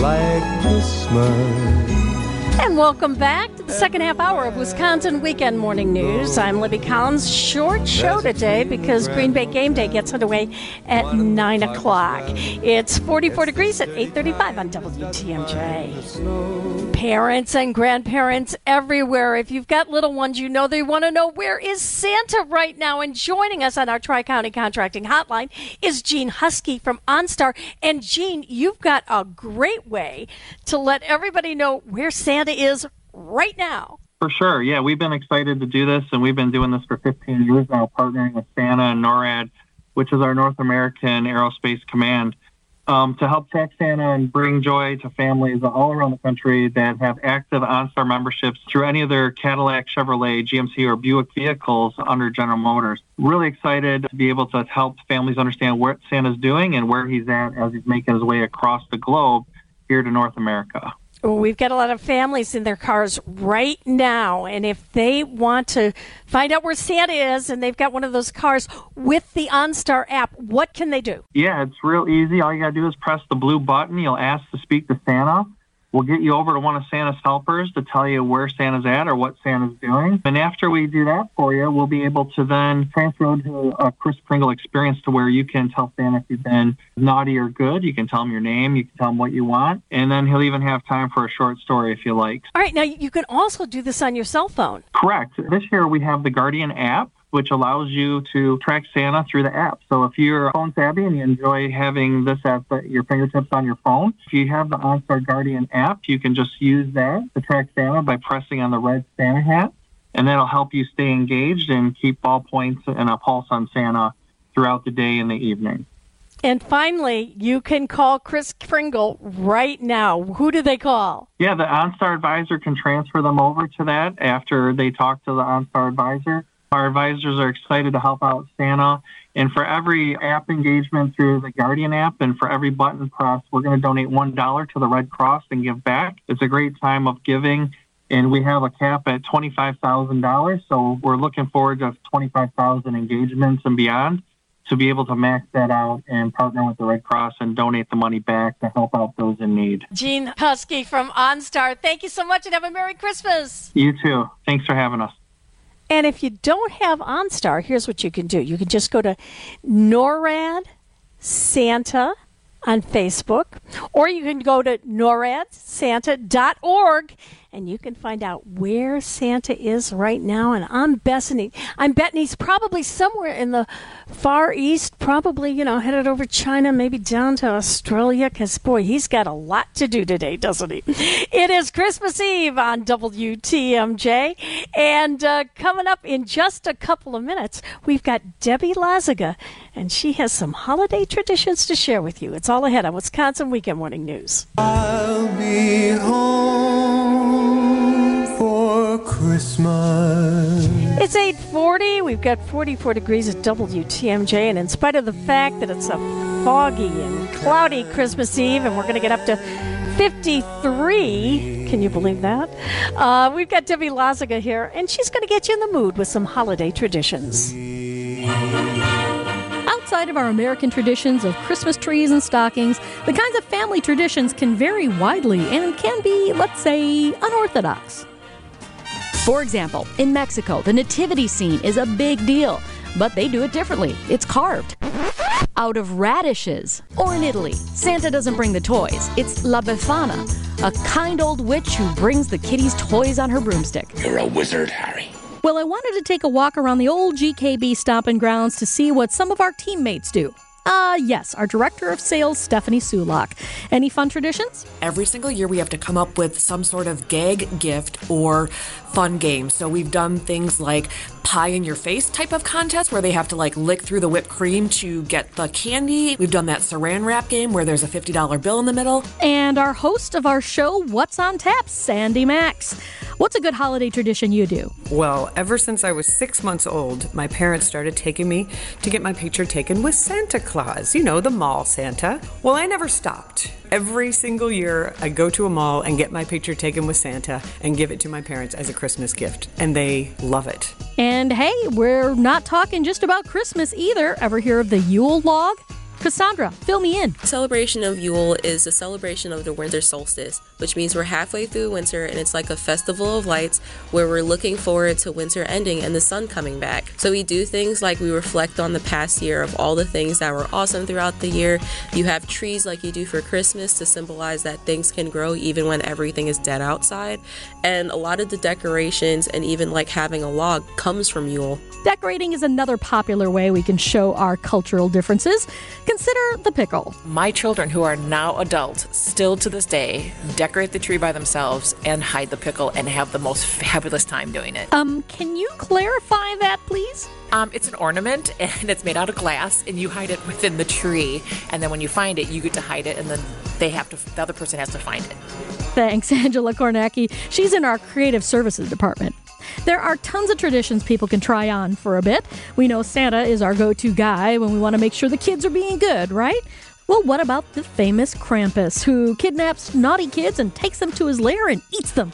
like 0.00 0.62
Christmas. 0.62 2.07
And 2.60 2.76
welcome 2.76 3.14
back 3.14 3.54
to 3.56 3.62
the 3.62 3.72
second 3.72 4.00
half 4.00 4.18
hour 4.18 4.44
of 4.44 4.56
Wisconsin 4.56 5.20
Weekend 5.20 5.60
Morning 5.60 5.92
News. 5.92 6.36
I'm 6.36 6.60
Libby 6.60 6.78
Collins. 6.78 7.32
Short 7.32 7.86
show 7.86 8.20
today 8.20 8.64
because 8.64 9.06
Green 9.06 9.32
Bay 9.32 9.46
Game 9.46 9.74
Day 9.74 9.86
gets 9.86 10.12
underway 10.12 10.48
at 10.86 11.14
9 11.14 11.62
o'clock. 11.62 12.24
It's 12.26 12.98
44 12.98 13.46
degrees 13.46 13.80
at 13.80 13.90
835 13.90 14.58
on 14.58 14.70
WTMJ. 14.70 16.92
Parents 16.92 17.54
and 17.54 17.72
grandparents 17.72 18.56
everywhere, 18.66 19.36
if 19.36 19.52
you've 19.52 19.68
got 19.68 19.88
little 19.88 20.12
ones, 20.12 20.40
you 20.40 20.48
know 20.48 20.66
they 20.66 20.82
want 20.82 21.04
to 21.04 21.12
know 21.12 21.30
where 21.30 21.58
is 21.58 21.80
Santa 21.80 22.44
right 22.48 22.76
now. 22.76 23.00
And 23.00 23.14
joining 23.14 23.62
us 23.62 23.78
on 23.78 23.88
our 23.88 24.00
Tri 24.00 24.24
County 24.24 24.50
Contracting 24.50 25.04
Hotline 25.04 25.48
is 25.80 26.02
Gene 26.02 26.30
Husky 26.30 26.80
from 26.80 26.98
OnStar. 27.06 27.56
And 27.80 28.02
Gene, 28.02 28.44
you've 28.48 28.80
got 28.80 29.04
a 29.06 29.24
great 29.24 29.86
way 29.86 30.26
to 30.64 30.76
let 30.76 31.04
everybody 31.04 31.54
know 31.54 31.84
where 31.86 32.10
Santa 32.10 32.47
is 32.56 32.86
right 33.12 33.56
now. 33.58 33.98
For 34.20 34.30
sure. 34.30 34.62
Yeah, 34.62 34.80
we've 34.80 34.98
been 34.98 35.12
excited 35.12 35.60
to 35.60 35.66
do 35.66 35.86
this, 35.86 36.04
and 36.12 36.20
we've 36.20 36.34
been 36.34 36.50
doing 36.50 36.70
this 36.72 36.82
for 36.88 36.96
15 36.96 37.44
years 37.44 37.68
now, 37.68 37.90
partnering 37.96 38.32
with 38.32 38.46
Santa 38.56 38.84
and 38.84 39.04
NORAD, 39.04 39.50
which 39.94 40.12
is 40.12 40.20
our 40.20 40.34
North 40.34 40.56
American 40.58 41.24
Aerospace 41.24 41.86
Command, 41.86 42.34
um, 42.88 43.14
to 43.16 43.28
help 43.28 43.50
track 43.50 43.70
Santa 43.78 44.12
and 44.12 44.32
bring 44.32 44.62
joy 44.62 44.96
to 44.96 45.10
families 45.10 45.62
all 45.62 45.92
around 45.92 46.10
the 46.10 46.18
country 46.18 46.68
that 46.70 46.98
have 46.98 47.18
active 47.22 47.62
OnStar 47.62 48.06
memberships 48.08 48.58
through 48.68 48.86
any 48.86 49.02
of 49.02 49.08
their 49.08 49.30
Cadillac, 49.30 49.86
Chevrolet, 49.94 50.44
GMC, 50.44 50.88
or 50.88 50.96
Buick 50.96 51.28
vehicles 51.34 51.94
under 51.98 52.30
General 52.30 52.56
Motors. 52.56 53.00
Really 53.18 53.46
excited 53.46 54.06
to 54.10 54.16
be 54.16 54.30
able 54.30 54.46
to 54.46 54.64
help 54.64 54.96
families 55.06 55.36
understand 55.36 55.78
what 55.78 55.98
Santa's 56.08 56.38
doing 56.38 56.74
and 56.74 56.88
where 56.88 57.06
he's 57.06 57.28
at 57.28 57.50
as 57.56 57.72
he's 57.72 57.86
making 57.86 58.14
his 58.14 58.22
way 58.24 58.42
across 58.42 58.82
the 58.90 58.96
globe 58.96 59.44
here 59.88 60.02
to 60.02 60.10
North 60.10 60.36
America. 60.36 60.92
We've 61.22 61.56
got 61.56 61.70
a 61.70 61.74
lot 61.74 61.90
of 61.90 62.00
families 62.00 62.54
in 62.54 62.62
their 62.62 62.76
cars 62.76 63.18
right 63.26 63.78
now, 63.84 64.46
and 64.46 64.64
if 64.64 64.90
they 64.92 65.24
want 65.24 65.66
to 65.68 65.92
find 66.26 66.52
out 66.52 66.62
where 66.62 66.74
Santa 66.74 67.12
is 67.12 67.50
and 67.50 67.62
they've 67.62 67.76
got 67.76 67.92
one 67.92 68.04
of 68.04 68.12
those 68.12 68.30
cars 68.30 68.68
with 68.94 69.32
the 69.34 69.48
OnStar 69.48 70.04
app, 70.08 70.38
what 70.38 70.74
can 70.74 70.90
they 70.90 71.00
do? 71.00 71.24
Yeah, 71.34 71.62
it's 71.62 71.74
real 71.82 72.08
easy. 72.08 72.40
All 72.40 72.52
you 72.52 72.60
got 72.60 72.66
to 72.66 72.72
do 72.72 72.86
is 72.86 72.94
press 73.00 73.20
the 73.28 73.36
blue 73.36 73.58
button. 73.58 73.98
You'll 73.98 74.16
ask 74.16 74.48
to 74.50 74.58
speak 74.58 74.86
to 74.88 75.00
Santa. 75.06 75.44
We'll 75.92 76.02
get 76.02 76.20
you 76.20 76.34
over 76.34 76.52
to 76.52 76.60
one 76.60 76.76
of 76.76 76.82
Santa's 76.90 77.20
helpers 77.24 77.72
to 77.72 77.82
tell 77.82 78.06
you 78.06 78.22
where 78.22 78.48
Santa's 78.48 78.84
at 78.84 79.08
or 79.08 79.16
what 79.16 79.36
Santa's 79.42 79.76
doing. 79.80 80.20
And 80.24 80.36
after 80.36 80.68
we 80.68 80.86
do 80.86 81.06
that 81.06 81.28
for 81.34 81.54
you, 81.54 81.70
we'll 81.70 81.86
be 81.86 82.04
able 82.04 82.26
to 82.32 82.44
then 82.44 82.90
transfer 82.92 83.36
to 83.36 83.74
a 83.78 83.90
Kris 83.92 84.16
Kringle 84.26 84.50
experience 84.50 85.00
to 85.02 85.10
where 85.10 85.28
you 85.28 85.46
can 85.46 85.70
tell 85.70 85.92
Santa 85.96 86.18
if 86.18 86.24
you've 86.28 86.42
been 86.42 86.76
naughty 86.96 87.38
or 87.38 87.48
good. 87.48 87.84
You 87.84 87.94
can 87.94 88.06
tell 88.06 88.22
him 88.22 88.30
your 88.30 88.42
name, 88.42 88.76
you 88.76 88.84
can 88.84 88.96
tell 88.98 89.08
him 89.08 89.18
what 89.18 89.32
you 89.32 89.44
want, 89.44 89.82
and 89.90 90.10
then 90.10 90.26
he'll 90.26 90.42
even 90.42 90.60
have 90.62 90.84
time 90.86 91.08
for 91.08 91.24
a 91.24 91.30
short 91.30 91.58
story 91.58 91.92
if 91.92 92.04
you 92.04 92.14
like. 92.14 92.42
All 92.54 92.60
right, 92.60 92.74
now 92.74 92.82
you 92.82 93.10
can 93.10 93.24
also 93.28 93.64
do 93.64 93.80
this 93.80 94.02
on 94.02 94.14
your 94.14 94.24
cell 94.24 94.48
phone. 94.48 94.84
Correct. 94.94 95.32
This 95.50 95.62
year 95.72 95.88
we 95.88 96.00
have 96.00 96.22
the 96.22 96.30
Guardian 96.30 96.70
app 96.70 97.10
which 97.30 97.50
allows 97.50 97.90
you 97.90 98.22
to 98.32 98.58
track 98.58 98.84
Santa 98.94 99.24
through 99.30 99.42
the 99.42 99.54
app. 99.54 99.80
So 99.88 100.04
if 100.04 100.16
you're 100.16 100.50
phone 100.52 100.72
savvy 100.74 101.04
and 101.04 101.16
you 101.16 101.22
enjoy 101.22 101.70
having 101.70 102.24
this 102.24 102.38
at 102.44 102.64
your 102.84 103.04
fingertips 103.04 103.48
on 103.52 103.66
your 103.66 103.76
phone, 103.84 104.14
if 104.26 104.32
you 104.32 104.48
have 104.48 104.70
the 104.70 104.78
OnStar 104.78 105.24
Guardian 105.24 105.68
app, 105.72 106.00
you 106.06 106.18
can 106.18 106.34
just 106.34 106.60
use 106.60 106.92
that 106.94 107.28
to 107.34 107.40
track 107.42 107.68
Santa 107.74 108.02
by 108.02 108.16
pressing 108.16 108.60
on 108.60 108.70
the 108.70 108.78
red 108.78 109.04
Santa 109.16 109.42
hat, 109.42 109.72
and 110.14 110.26
that'll 110.26 110.46
help 110.46 110.72
you 110.72 110.84
stay 110.86 111.10
engaged 111.10 111.70
and 111.70 111.96
keep 111.98 112.20
ball 112.22 112.40
points 112.40 112.82
and 112.86 113.10
a 113.10 113.18
pulse 113.18 113.46
on 113.50 113.68
Santa 113.74 114.14
throughout 114.54 114.84
the 114.84 114.90
day 114.90 115.18
and 115.18 115.30
the 115.30 115.34
evening. 115.34 115.84
And 116.42 116.62
finally, 116.62 117.34
you 117.36 117.60
can 117.60 117.88
call 117.88 118.20
Kris 118.20 118.52
Kringle 118.52 119.18
right 119.20 119.82
now. 119.82 120.22
Who 120.22 120.52
do 120.52 120.62
they 120.62 120.76
call? 120.76 121.28
Yeah, 121.38 121.56
the 121.56 121.64
OnStar 121.64 122.14
advisor 122.14 122.60
can 122.60 122.76
transfer 122.76 123.20
them 123.22 123.40
over 123.40 123.66
to 123.66 123.84
that 123.84 124.14
after 124.18 124.72
they 124.72 124.92
talk 124.92 125.24
to 125.24 125.32
the 125.34 125.42
OnStar 125.42 125.88
advisor. 125.88 126.44
Our 126.70 126.86
advisors 126.86 127.40
are 127.40 127.48
excited 127.48 127.94
to 127.94 128.00
help 128.00 128.22
out 128.22 128.46
Santa. 128.56 129.02
And 129.34 129.50
for 129.52 129.64
every 129.64 130.16
app 130.16 130.50
engagement 130.50 131.16
through 131.16 131.40
the 131.40 131.50
Guardian 131.50 131.92
app 131.92 132.20
and 132.20 132.36
for 132.36 132.50
every 132.50 132.70
button 132.70 133.08
press, 133.08 133.40
we're 133.50 133.62
going 133.62 133.76
to 133.76 133.82
donate 133.82 134.08
$1 134.08 134.70
to 134.70 134.78
the 134.78 134.86
Red 134.86 135.10
Cross 135.10 135.44
and 135.50 135.62
give 135.62 135.82
back. 135.82 136.16
It's 136.28 136.42
a 136.42 136.48
great 136.48 136.78
time 136.80 137.06
of 137.06 137.22
giving. 137.24 137.74
And 138.10 138.30
we 138.30 138.42
have 138.42 138.62
a 138.62 138.70
cap 138.70 139.06
at 139.06 139.22
$25,000. 139.22 140.62
So 140.68 140.98
we're 141.02 141.16
looking 141.16 141.46
forward 141.46 141.78
to 141.80 141.96
25,000 142.10 142.94
engagements 142.94 143.62
and 143.64 143.76
beyond 143.76 144.22
to 144.68 144.76
be 144.76 144.88
able 144.88 145.06
to 145.06 145.16
max 145.16 145.46
that 145.52 145.70
out 145.70 146.02
and 146.08 146.32
partner 146.32 146.66
with 146.66 146.76
the 146.76 146.84
Red 146.84 147.02
Cross 147.02 147.34
and 147.40 147.56
donate 147.56 147.88
the 147.90 147.96
money 147.96 148.18
back 148.18 148.60
to 148.60 148.68
help 148.74 148.90
out 148.94 149.14
those 149.16 149.36
in 149.40 149.54
need. 149.54 149.86
Gene 149.92 150.32
Husky 150.36 150.84
from 150.84 151.08
OnStar, 151.10 151.78
thank 151.80 152.02
you 152.02 152.08
so 152.08 152.24
much 152.24 152.44
and 152.44 152.52
have 152.52 152.64
a 152.64 152.70
Merry 152.70 152.94
Christmas. 152.94 153.70
You 153.74 153.94
too. 154.02 154.28
Thanks 154.44 154.66
for 154.66 154.74
having 154.74 155.00
us. 155.00 155.12
And 155.90 156.06
if 156.06 156.22
you 156.22 156.30
don't 156.30 156.72
have 156.72 157.00
OnStar, 157.00 157.62
here's 157.62 157.88
what 157.88 158.04
you 158.04 158.10
can 158.10 158.26
do. 158.26 158.40
You 158.40 158.58
can 158.58 158.68
just 158.68 158.90
go 158.90 159.00
to 159.00 159.16
NORAD 159.66 160.64
Santa 161.18 162.14
on 162.64 162.82
Facebook, 162.82 163.58
or 163.92 164.08
you 164.08 164.22
can 164.22 164.40
go 164.40 164.62
to 164.62 164.78
noradsanta.org 164.78 167.16
and 167.52 167.68
you 167.68 167.78
can 167.78 167.94
find 167.94 168.22
out 168.22 168.46
where 168.46 169.00
Santa 169.00 169.58
is 169.58 169.92
right 169.92 170.20
now. 170.20 170.52
And 170.52 170.66
I'm 170.68 170.96
betting, 170.96 171.50
I'm 171.78 171.92
betting 171.92 172.20
he's 172.20 172.34
probably 172.34 172.82
somewhere 172.82 173.32
in 173.32 173.52
the 173.52 173.66
far 174.06 174.52
east, 174.52 174.98
probably 174.98 175.50
you 175.50 175.64
know 175.64 175.78
headed 175.78 176.06
over 176.06 176.26
China, 176.26 176.72
maybe 176.72 176.98
down 176.98 177.36
to 177.36 177.48
Australia. 177.48 178.28
Because 178.28 178.58
boy, 178.58 178.82
he's 178.82 179.08
got 179.08 179.26
a 179.26 179.32
lot 179.32 179.74
to 179.76 179.88
do 179.88 180.04
today, 180.04 180.36
doesn't 180.36 180.70
he? 180.70 180.82
It 181.30 181.50
is 181.50 181.70
Christmas 181.70 182.20
Eve 182.20 182.58
on 182.58 182.84
WTMJ, 182.84 184.36
and 184.74 185.22
uh, 185.22 185.44
coming 185.54 185.86
up 185.86 186.00
in 186.04 186.24
just 186.24 186.66
a 186.66 186.74
couple 186.74 187.14
of 187.14 187.22
minutes, 187.22 187.62
we've 187.86 188.02
got 188.02 188.40
Debbie 188.40 188.74
Lazaga, 188.74 189.36
and 189.74 189.92
she 189.92 190.12
has 190.14 190.32
some 190.32 190.52
holiday 190.52 191.04
traditions 191.04 191.66
to 191.66 191.76
share 191.76 192.02
with 192.02 192.22
you. 192.22 192.34
It's 192.34 192.48
all 192.48 192.64
ahead 192.64 192.84
on 192.84 192.94
Wisconsin 192.94 193.50
Weekend 193.50 193.78
Morning 193.78 194.04
News. 194.04 194.46
I'll 194.58 195.28
be 195.38 195.90
home. 195.90 197.37
It's 201.00 201.14
8:40. 201.16 202.02
We've 202.02 202.20
got 202.20 202.38
44 202.48 202.94
degrees 202.94 203.28
at 203.28 203.36
WTMJ, 203.42 204.50
and 204.50 204.58
in 204.58 204.68
spite 204.68 204.94
of 204.96 205.04
the 205.04 205.12
fact 205.12 205.60
that 205.60 205.70
it's 205.70 205.88
a 205.88 205.98
foggy 206.44 206.86
and 206.86 207.28
cloudy 207.34 207.84
Christmas 207.92 208.38
Eve, 208.38 208.64
and 208.64 208.76
we're 208.76 208.82
going 208.82 208.94
to 208.94 209.00
get 209.00 209.12
up 209.12 209.24
to 209.26 209.36
53. 209.96 211.66
Can 211.68 211.82
you 211.82 211.90
believe 211.90 212.20
that? 212.22 212.48
Uh, 212.96 213.30
we've 213.34 213.48
got 213.48 213.66
Debbie 213.66 213.90
Lazaga 213.90 214.40
here, 214.40 214.70
and 214.74 214.88
she's 214.88 215.10
going 215.10 215.22
to 215.22 215.28
get 215.28 215.48
you 215.48 215.54
in 215.54 215.60
the 215.60 215.72
mood 215.78 215.96
with 215.98 216.08
some 216.08 216.24
holiday 216.24 216.70
traditions. 216.70 217.52
Outside 219.88 220.10
of 220.10 220.18
our 220.18 220.28
American 220.28 220.68
traditions 220.68 221.24
of 221.24 221.34
Christmas 221.36 221.74
trees 221.74 222.10
and 222.10 222.22
stockings, 222.22 222.78
the 223.06 223.12
kinds 223.14 223.38
of 223.38 223.44
family 223.44 223.80
traditions 223.80 224.34
can 224.34 224.54
vary 224.54 224.86
widely 224.86 225.40
and 225.48 225.74
can 225.78 226.02
be, 226.02 226.30
let's 226.34 226.60
say, 226.60 227.14
unorthodox. 227.14 228.04
For 229.24 229.40
example, 229.40 229.86
in 229.96 230.12
Mexico, 230.12 230.60
the 230.60 230.74
nativity 230.74 231.26
scene 231.26 231.58
is 231.64 231.78
a 231.78 231.86
big 231.86 232.26
deal, 232.26 232.60
but 232.98 233.14
they 233.14 233.28
do 233.28 233.44
it 233.44 233.52
differently. 233.54 233.96
It's 234.10 234.26
carved 234.26 234.76
out 235.56 235.78
of 235.78 235.98
radishes. 235.98 236.82
Or 236.98 237.14
in 237.14 237.22
Italy, 237.22 237.54
Santa 237.54 238.10
doesn't 238.10 238.36
bring 238.36 238.52
the 238.52 238.60
toys, 238.60 239.08
it's 239.16 239.42
La 239.42 239.62
Befana, 239.62 240.20
a 240.62 240.70
kind 240.86 241.22
old 241.22 241.40
witch 241.40 241.76
who 241.76 241.94
brings 241.94 242.28
the 242.28 242.36
kiddies 242.36 242.74
toys 242.74 243.18
on 243.18 243.30
her 243.30 243.40
broomstick. 243.40 243.88
You're 243.96 244.18
a 244.18 244.26
wizard, 244.26 244.68
Harry. 244.68 245.08
Well, 245.42 245.56
I 245.56 245.62
wanted 245.62 245.92
to 245.98 246.02
take 246.02 246.24
a 246.24 246.28
walk 246.28 246.58
around 246.58 246.78
the 246.78 246.88
old 246.88 247.16
GKB 247.16 247.76
stomping 247.76 248.18
grounds 248.18 248.56
to 248.56 248.66
see 248.66 248.90
what 248.90 249.12
some 249.12 249.30
of 249.30 249.40
our 249.40 249.52
teammates 249.52 250.10
do. 250.10 250.34
Uh, 250.66 250.98
yes, 251.00 251.32
our 251.34 251.46
director 251.46 251.88
of 251.90 252.00
sales, 252.00 252.38
Stephanie 252.38 252.80
Sulak. 252.80 253.32
Any 253.70 253.88
fun 253.88 254.08
traditions? 254.08 254.66
Every 254.82 255.06
single 255.06 255.30
year 255.30 255.46
we 255.46 255.58
have 255.58 255.70
to 255.70 255.78
come 255.78 255.96
up 255.96 256.18
with 256.18 256.38
some 256.38 256.62
sort 256.62 256.86
of 256.86 257.08
gag 257.08 257.58
gift 257.58 258.10
or 258.10 258.48
fun 258.48 259.16
game. 259.16 259.48
So 259.48 259.68
we've 259.68 259.90
done 259.90 260.18
things 260.18 260.60
like 260.60 260.90
pie 261.18 261.48
in 261.48 261.64
your 261.64 261.74
face 261.74 262.08
type 262.10 262.32
of 262.32 262.44
contest 262.44 262.92
where 262.92 263.02
they 263.02 263.12
have 263.12 263.28
to 263.28 263.36
like 263.36 263.56
lick 263.56 263.82
through 263.82 264.00
the 264.00 264.08
whipped 264.08 264.28
cream 264.28 264.68
to 264.68 265.02
get 265.04 265.32
the 265.36 265.48
candy. 265.48 266.16
We've 266.16 266.30
done 266.30 266.46
that 266.46 266.60
saran 266.60 267.04
wrap 267.04 267.28
game 267.28 267.52
where 267.52 267.64
there's 267.64 267.82
a 267.82 267.88
$50 267.88 268.40
bill 268.42 268.58
in 268.58 268.66
the 268.66 268.72
middle. 268.72 269.04
And 269.20 269.58
our 269.58 269.72
host 269.72 270.14
of 270.14 270.26
our 270.26 270.40
show, 270.40 270.82
What's 270.84 271.18
on 271.18 271.38
Tap, 271.38 271.68
Sandy 271.68 272.24
Max. 272.24 272.78
What's 273.18 273.34
a 273.34 273.40
good 273.40 273.54
holiday 273.54 273.90
tradition 273.90 274.30
you 274.30 274.46
do? 274.46 274.72
Well, 274.92 275.30
ever 275.34 275.58
since 275.58 275.82
I 275.82 275.90
was 275.90 276.06
six 276.06 276.44
months 276.44 276.68
old, 276.68 277.12
my 277.12 277.26
parents 277.26 277.66
started 277.66 277.96
taking 277.96 278.28
me 278.28 278.48
to 278.82 278.90
get 278.90 279.02
my 279.02 279.12
picture 279.12 279.44
taken 279.44 279.82
with 279.82 279.96
Santa 279.96 280.38
Claus, 280.38 280.94
you 280.94 281.02
know, 281.02 281.20
the 281.20 281.28
mall 281.30 281.64
Santa. 281.64 282.20
Well, 282.44 282.54
I 282.54 282.66
never 282.66 282.86
stopped. 282.86 283.52
Every 283.72 284.12
single 284.12 284.52
year, 284.52 284.94
I 285.00 285.08
go 285.08 285.30
to 285.30 285.46
a 285.46 285.50
mall 285.50 285.82
and 285.82 285.98
get 285.98 286.12
my 286.12 286.24
picture 286.24 286.54
taken 286.54 286.86
with 286.86 286.96
Santa 286.96 287.42
and 287.60 287.76
give 287.76 287.90
it 287.90 287.98
to 288.00 288.08
my 288.08 288.22
parents 288.22 288.54
as 288.54 288.70
a 288.70 288.72
Christmas 288.72 289.12
gift, 289.12 289.48
and 289.58 289.74
they 289.74 290.12
love 290.22 290.46
it. 290.46 290.72
And 290.98 291.32
hey, 291.32 291.54
we're 291.70 292.14
not 292.14 292.44
talking 292.44 292.82
just 292.82 293.04
about 293.04 293.24
Christmas 293.24 293.72
either. 293.72 294.16
Ever 294.20 294.40
hear 294.40 294.58
of 294.58 294.68
the 294.68 294.80
Yule 294.80 295.20
log? 295.20 295.56
Cassandra, 296.00 296.52
fill 296.52 296.78
me 296.78 297.02
in. 297.02 297.16
Celebration 297.24 297.82
of 297.82 297.98
Yule 297.98 298.34
is 298.44 298.68
a 298.68 298.72
celebration 298.72 299.32
of 299.32 299.44
the 299.44 299.52
winter 299.52 299.80
solstice, 299.80 300.40
which 300.58 300.76
means 300.76 300.94
we're 300.94 301.02
halfway 301.02 301.44
through 301.44 301.72
winter 301.72 302.04
and 302.04 302.16
it's 302.20 302.34
like 302.34 302.50
a 302.50 302.56
festival 302.56 303.18
of 303.18 303.26
lights 303.26 303.58
where 303.90 304.06
we're 304.06 304.22
looking 304.22 304.56
forward 304.56 304.96
to 304.98 305.10
winter 305.10 305.42
ending 305.44 305.80
and 305.80 305.96
the 305.96 306.00
sun 306.00 306.28
coming 306.28 306.60
back. 306.60 306.92
So 306.98 307.10
we 307.10 307.24
do 307.24 307.44
things 307.44 307.82
like 307.82 307.98
we 307.98 308.12
reflect 308.12 308.60
on 308.60 308.74
the 308.74 308.80
past 308.80 309.20
year 309.20 309.42
of 309.42 309.56
all 309.56 309.74
the 309.74 309.84
things 309.84 310.20
that 310.20 310.32
were 310.32 310.46
awesome 310.52 310.86
throughout 310.86 311.18
the 311.18 311.28
year. 311.28 311.58
You 311.92 312.04
have 312.04 312.28
trees 312.28 312.64
like 312.64 312.84
you 312.84 312.92
do 312.92 313.04
for 313.04 313.20
Christmas 313.20 313.74
to 313.78 313.84
symbolize 313.84 314.44
that 314.44 314.60
things 314.60 314.92
can 314.92 315.10
grow 315.10 315.34
even 315.34 315.66
when 315.66 315.82
everything 315.82 316.28
is 316.28 316.38
dead 316.38 316.60
outside. 316.60 317.20
And 317.64 317.90
a 317.90 317.96
lot 317.96 318.20
of 318.20 318.28
the 318.28 318.36
decorations 318.36 319.26
and 319.26 319.44
even 319.44 319.72
like 319.72 319.88
having 319.88 320.22
a 320.22 320.30
log 320.30 320.64
comes 320.76 321.08
from 321.08 321.26
Yule. 321.26 321.58
Decorating 321.84 322.32
is 322.32 322.42
another 322.42 322.76
popular 322.76 323.30
way 323.30 323.50
we 323.50 323.62
can 323.62 323.76
show 323.76 324.14
our 324.14 324.36
cultural 324.36 324.88
differences. 324.88 325.46
Consider 325.98 326.42
the 326.44 326.52
pickle. 326.52 326.94
My 327.04 327.32
children, 327.32 327.68
who 327.68 327.82
are 327.82 327.96
now 327.96 328.38
adults, 328.38 328.86
still 328.96 329.36
to 329.38 329.50
this 329.50 329.66
day 329.66 330.12
decorate 330.36 330.70
the 330.70 330.78
tree 330.78 330.96
by 330.96 331.10
themselves 331.10 331.74
and 331.84 332.04
hide 332.04 332.30
the 332.30 332.36
pickle 332.36 332.68
and 332.76 332.88
have 332.88 333.10
the 333.10 333.18
most 333.18 333.44
fabulous 333.44 334.04
time 334.04 334.30
doing 334.30 334.54
it. 334.54 334.72
Um, 334.72 335.02
can 335.08 335.36
you 335.36 335.48
clarify 335.58 336.36
that, 336.36 336.60
please? 336.66 337.08
Um, 337.32 337.50
it's 337.52 337.66
an 337.66 337.74
ornament 337.74 338.32
and 338.40 338.70
it's 338.70 338.84
made 338.84 338.96
out 338.96 339.08
of 339.08 339.16
glass, 339.16 339.64
and 339.66 339.76
you 339.76 339.88
hide 339.88 340.10
it 340.10 340.24
within 340.24 340.56
the 340.56 340.64
tree. 340.64 341.20
And 341.50 341.60
then 341.60 341.68
when 341.68 341.80
you 341.80 341.88
find 341.88 342.20
it, 342.20 342.28
you 342.28 342.40
get 342.40 342.52
to 342.52 342.60
hide 342.60 342.86
it, 342.86 342.96
and 342.96 343.10
then 343.10 343.18
they 343.58 343.70
have 343.70 343.88
to. 343.88 343.96
The 344.14 344.22
other 344.22 344.32
person 344.32 344.60
has 344.60 344.70
to 344.70 344.78
find 344.78 345.04
it. 345.04 345.16
Thanks, 345.74 346.12
Angela 346.24 346.54
Kornacki. 346.54 347.12
She's 347.28 347.52
in 347.52 347.64
our 347.64 347.78
creative 347.78 348.22
services 348.22 348.70
department. 348.70 349.16
There 349.64 349.80
are 349.80 349.96
tons 349.96 350.30
of 350.30 350.38
traditions 350.38 350.82
people 350.82 351.08
can 351.08 351.20
try 351.20 351.50
on 351.50 351.74
for 351.74 351.96
a 351.96 352.02
bit. 352.02 352.24
We 352.56 352.68
know 352.68 352.82
Santa 352.82 353.22
is 353.22 353.42
our 353.42 353.54
go 353.54 353.72
to 353.72 353.94
guy 353.94 354.38
when 354.38 354.52
we 354.52 354.58
want 354.58 354.74
to 354.74 354.80
make 354.80 354.92
sure 354.92 355.08
the 355.08 355.16
kids 355.16 355.44
are 355.44 355.50
being 355.50 355.78
good, 355.78 356.10
right? 356.10 356.40
Well, 356.86 357.02
what 357.02 357.20
about 357.20 357.52
the 357.52 357.62
famous 357.62 358.14
Krampus, 358.14 358.82
who 358.82 359.14
kidnaps 359.16 359.74
naughty 359.74 360.06
kids 360.06 360.38
and 360.38 360.54
takes 360.54 360.78
them 360.78 360.90
to 360.92 361.06
his 361.06 361.20
lair 361.20 361.48
and 361.48 361.60
eats 361.72 361.92
them? 361.92 362.12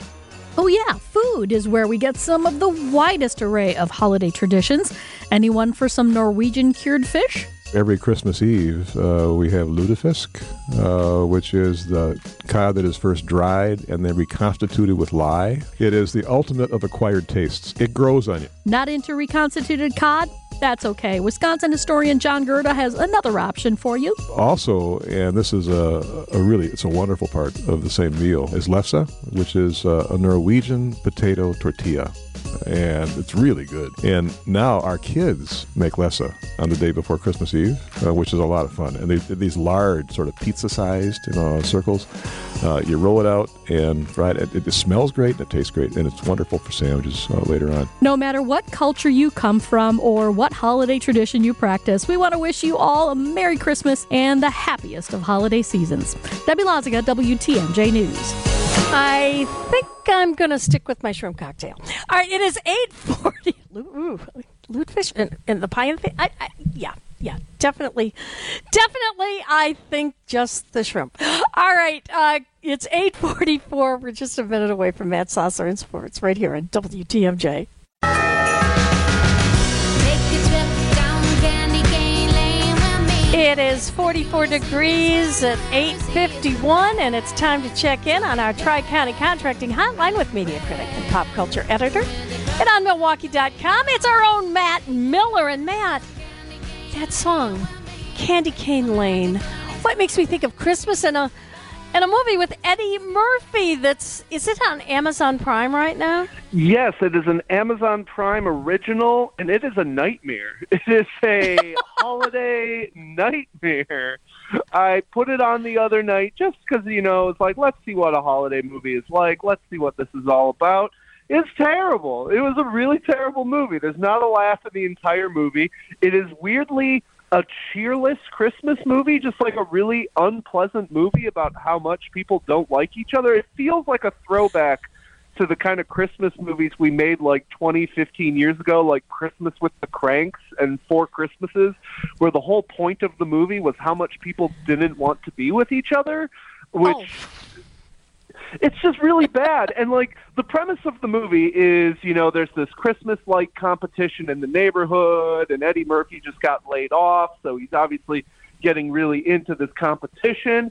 Oh, 0.59 0.67
yeah, 0.67 0.95
food 0.95 1.53
is 1.53 1.69
where 1.69 1.87
we 1.87 1.99
get 1.99 2.17
some 2.17 2.47
of 2.47 2.61
the 2.61 2.69
widest 2.69 3.43
array 3.43 3.77
of 3.77 3.91
holiday 3.91 4.31
traditions. 4.31 4.93
Anyone 5.31 5.73
for 5.73 5.89
some 5.89 6.13
Norwegian 6.13 6.73
cured 6.73 7.07
fish? 7.07 7.47
Every 7.75 7.99
Christmas 7.99 8.41
Eve, 8.41 8.97
uh, 8.97 9.35
we 9.35 9.51
have 9.51 9.67
lutefisk, 9.67 10.41
uh, 10.79 11.27
which 11.27 11.55
is 11.55 11.87
the 11.87 12.21
cod 12.47 12.77
that 12.77 12.85
is 12.85 12.97
first 12.97 13.27
dried 13.27 13.89
and 13.89 14.05
then 14.05 14.15
reconstituted 14.15 14.97
with 14.97 15.13
lye. 15.13 15.61
It 15.81 15.93
is 15.93 16.13
the 16.13 16.25
ultimate 16.31 16.71
of 16.71 16.85
acquired 16.85 17.27
tastes. 17.27 17.75
It 17.81 17.93
grows 17.93 18.29
on 18.29 18.43
you. 18.43 18.49
Not 18.65 18.89
into 18.89 19.17
reconstituted 19.17 19.97
cod? 19.97 20.29
That's 20.61 20.85
okay. 20.85 21.19
Wisconsin 21.19 21.73
historian 21.73 22.21
John 22.21 22.47
Gurda 22.47 22.73
has 22.73 22.95
another 22.95 23.41
option 23.41 23.75
for 23.75 23.97
you. 23.97 24.15
Also, 24.37 25.01
and 25.01 25.37
this 25.37 25.53
is 25.53 25.67
a, 25.67 26.27
a 26.33 26.41
really, 26.41 26.69
it's 26.69 26.85
a 26.85 26.89
wonderful 26.89 27.27
part 27.27 27.59
of 27.67 27.83
the 27.83 27.91
same 27.91 28.17
meal, 28.21 28.45
is 28.55 28.69
lefse, 28.69 29.11
which 29.33 29.57
is 29.57 29.85
uh, 29.85 30.07
a 30.11 30.17
Norwegian 30.17 30.95
potato 31.03 31.53
tortilla 31.55 32.13
and 32.67 33.11
it's 33.19 33.35
really 33.35 33.65
good. 33.65 33.93
And 34.05 34.35
now 34.47 34.81
our 34.81 34.99
kids 34.99 35.67
make 35.77 35.95
lefse 35.95 36.33
on 36.59 36.71
the 36.71 36.77
day 36.77 36.93
before 36.93 37.19
Christmas 37.19 37.55
Eve, 37.55 37.79
uh, 38.07 38.15
which 38.15 38.33
is 38.33 38.39
a 38.39 38.45
lot 38.45 38.65
of 38.65 38.73
fun. 38.73 38.97
And 38.97 39.11
they, 39.11 39.35
these 39.35 39.57
large, 39.57 40.13
sort 40.13 40.29
of 40.29 40.37
pizza-sized, 40.37 41.27
you 41.27 41.33
know, 41.35 41.61
circles. 41.63 42.07
Uh, 42.63 42.83
you 42.87 42.97
roll 42.97 43.21
it 43.21 43.27
out 43.27 43.51
and 43.69 44.09
fry 44.09 44.31
it. 44.31 44.55
it. 44.55 44.67
It 44.67 44.73
smells 44.73 45.13
great 45.13 45.33
and 45.33 45.43
it 45.43 45.51
tastes 45.51 45.71
great, 45.71 45.97
and 45.97 46.07
it's 46.07 46.23
wonderful 46.25 46.59
for 46.59 46.73
sandwiches 46.73 47.27
uh, 47.31 47.41
later 47.41 47.71
on. 47.73 47.89
No 48.01 48.17
matter 48.17 48.41
what 48.43 48.67
culture 48.71 49.11
you 49.11 49.31
come 49.31 49.61
from 49.61 50.01
or 50.01 50.31
what 50.31 50.53
holiday 50.53 50.99
tradition 50.99 51.45
you 51.45 51.53
practice, 51.55 52.09
we 52.09 52.17
want 52.17 52.33
to 52.33 52.39
wish 52.39 52.63
you 52.63 52.77
all 52.77 53.11
a 53.11 53.15
Merry 53.15 53.57
Christmas 53.57 54.07
and 54.11 54.43
the 54.43 54.51
happiest 54.51 55.13
of 55.13 55.23
holiday 55.23 55.63
seasons. 55.63 56.15
Debbie 56.47 56.65
Lazaga, 56.65 57.03
WTMJ 57.03 57.93
News. 57.93 58.54
I 58.97 59.45
think 59.71 59.87
I'm 60.07 60.35
going 60.35 60.51
to 60.51 60.59
stick 60.59 60.87
with 60.87 61.03
my 61.03 61.11
shrimp 61.11 61.39
cocktail. 61.39 61.75
All 62.09 62.19
right, 62.19 62.31
it 62.31 62.41
is 62.41 62.59
840. 62.65 63.57
Ooh, 63.77 64.21
lutefisk 64.71 65.13
and, 65.17 65.37
and 65.49 65.61
the 65.61 65.69
pie 65.69 65.87
and 65.87 65.99
the, 65.99 66.13
I, 66.21 66.31
I, 66.41 66.49
yeah, 66.75 66.95
yeah, 67.19 67.39
definitely. 67.59 68.15
Definitely, 68.71 69.45
I 69.49 69.77
think 69.91 70.15
just 70.27 70.73
the 70.73 70.85
shrimp. 70.85 71.17
All 71.55 71.75
right, 71.75 72.09
uh, 72.13 72.41
it's 72.63 72.87
844. 72.93 73.97
We're 73.97 74.13
just 74.13 74.39
a 74.39 74.45
minute 74.45 74.71
away 74.71 74.93
from 74.93 75.09
Matt 75.09 75.29
Sossler 75.29 75.69
in 75.69 75.77
sports 75.77 76.23
right 76.23 76.37
here 76.37 76.55
on 76.55 76.69
WTMJ. 76.69 77.67
It 83.45 83.59
is 83.59 83.91
44 83.91 84.47
degrees 84.47 85.43
at 85.43 85.59
8:51 85.71 86.99
and 86.99 87.15
it's 87.15 87.31
time 87.33 87.63
to 87.63 87.75
check 87.77 88.07
in 88.07 88.25
on 88.25 88.41
our 88.41 88.55
Tri-County 88.55 89.13
Contracting 89.13 89.71
Hotline 89.71 90.17
with 90.17 90.33
media 90.33 90.59
critic 90.61 90.89
and 90.91 91.05
pop 91.13 91.27
culture 91.35 91.67
editor 91.69 92.03
and 92.59 92.69
on 92.71 92.85
milwaukee.com. 92.85 93.85
It's 93.89 94.07
our 94.07 94.25
own 94.25 94.55
Matt 94.55 94.89
Miller 94.89 95.51
and 95.51 95.67
Matt. 95.67 96.03
That 96.95 97.13
song, 97.13 97.69
Candy 98.17 98.51
Cane 98.51 98.97
Lane. 98.97 99.37
What 99.83 99.99
makes 99.99 100.17
me 100.17 100.25
think 100.25 100.43
of 100.43 100.57
Christmas 100.57 101.05
and 101.05 101.15
a 101.15 101.31
and 101.95 102.03
a 102.03 102.09
movie 102.09 102.37
with 102.37 102.53
Eddie 102.65 102.99
Murphy 102.99 103.77
that's 103.77 104.25
is 104.29 104.49
it 104.49 104.61
on 104.69 104.81
Amazon 104.83 105.39
Prime 105.39 105.73
right 105.73 105.97
now? 105.97 106.27
Yes, 106.53 106.93
it 107.01 107.15
is 107.15 107.23
an 107.27 107.41
Amazon 107.49 108.05
Prime 108.05 108.49
original 108.49 109.33
and 109.39 109.49
it 109.49 109.63
is 109.63 109.73
a 109.77 109.85
nightmare. 109.85 110.57
It 110.73 110.83
is 110.89 111.07
a 111.23 111.77
holiday 111.99 112.91
nightmare. 112.97 114.19
I 114.73 115.03
put 115.13 115.29
it 115.29 115.41
on 115.41 115.63
the 115.63 115.79
other 115.79 116.03
night 116.03 116.35
just 116.37 116.57
cuz 116.67 116.85
you 116.85 117.01
know, 117.01 117.29
it's 117.29 117.41
like 117.41 117.57
let's 117.57 117.79
see 117.87 117.95
what 117.95 118.19
a 118.19 118.21
holiday 118.21 118.61
movie 118.61 118.97
is 118.97 119.05
like. 119.09 119.45
Let's 119.45 119.63
see 119.71 119.79
what 119.79 119.97
this 119.97 120.09
is 120.15 120.27
all 120.27 120.51
about. 120.51 120.91
It's 121.29 121.49
terrible. 121.57 122.29
It 122.29 122.41
was 122.41 122.55
a 122.59 122.65
really 122.65 122.99
terrible 122.99 123.45
movie. 123.45 123.79
There's 123.79 123.97
not 123.97 124.23
a 124.23 124.29
laugh 124.29 124.61
in 124.67 124.73
the 124.75 124.85
entire 124.85 125.31
movie. 125.31 125.71
It 126.03 126.13
is 126.13 126.27
weirdly 126.41 127.05
a 127.35 127.45
cheerless 127.73 128.19
Christmas 128.31 128.79
movie, 128.87 129.19
just 129.19 129.41
like 129.41 129.57
a 129.57 129.65
really 129.65 130.09
unpleasant 130.17 130.93
movie 130.93 131.27
about 131.27 131.53
how 131.57 131.81
much 131.81 132.05
people 132.13 132.45
don't 132.47 132.71
like 132.71 132.97
each 132.97 133.13
other. 133.13 133.35
It 133.35 133.47
feels 133.57 133.89
like 133.89 134.05
a 134.05 134.13
throwback 134.25 134.83
to 135.39 135.47
the 135.47 135.57
kind 135.57 135.81
of 135.81 135.89
Christmas 135.89 136.33
movies 136.39 136.71
we 136.79 136.93
made 136.93 137.21
like 137.21 137.49
20, 137.51 137.87
15 137.87 138.37
years 138.37 138.59
ago, 138.61 138.83
like 138.83 139.07
Christmas 139.09 139.53
with 139.61 139.73
the 139.81 139.89
Cranks 139.89 140.39
and 140.61 140.79
Four 140.89 141.09
Christmases, 141.09 141.75
where 142.19 142.31
the 142.31 142.41
whole 142.41 142.63
point 142.63 143.03
of 143.03 143.11
the 143.19 143.27
movie 143.27 143.59
was 143.59 143.75
how 143.79 143.97
much 143.97 144.21
people 144.21 144.53
didn't 144.65 144.97
want 144.97 145.21
to 145.25 145.33
be 145.33 145.51
with 145.51 145.73
each 145.73 145.91
other, 145.93 146.31
which. 146.71 146.97
Oh 146.97 147.05
it's 148.61 148.77
just 148.83 148.99
really 149.01 149.27
bad. 149.27 149.73
And 149.77 149.91
like 149.91 150.17
the 150.37 150.43
premise 150.43 150.79
of 150.85 151.01
the 151.01 151.09
movie 151.09 151.47
is, 151.47 151.97
you 152.03 152.15
know, 152.15 152.31
there's 152.31 152.51
this 152.57 152.69
Christmas 152.71 153.19
like 153.27 153.55
competition 153.55 154.31
in 154.31 154.41
the 154.41 154.47
neighborhood, 154.47 155.51
and 155.51 155.63
Eddie 155.63 155.85
Murphy 155.85 156.21
just 156.25 156.41
got 156.41 156.63
laid 156.69 156.93
off, 156.93 157.31
so 157.43 157.57
he's 157.57 157.73
obviously 157.73 158.25
getting 158.63 158.91
really 158.91 159.27
into 159.27 159.55
this 159.55 159.71
competition. 159.79 160.71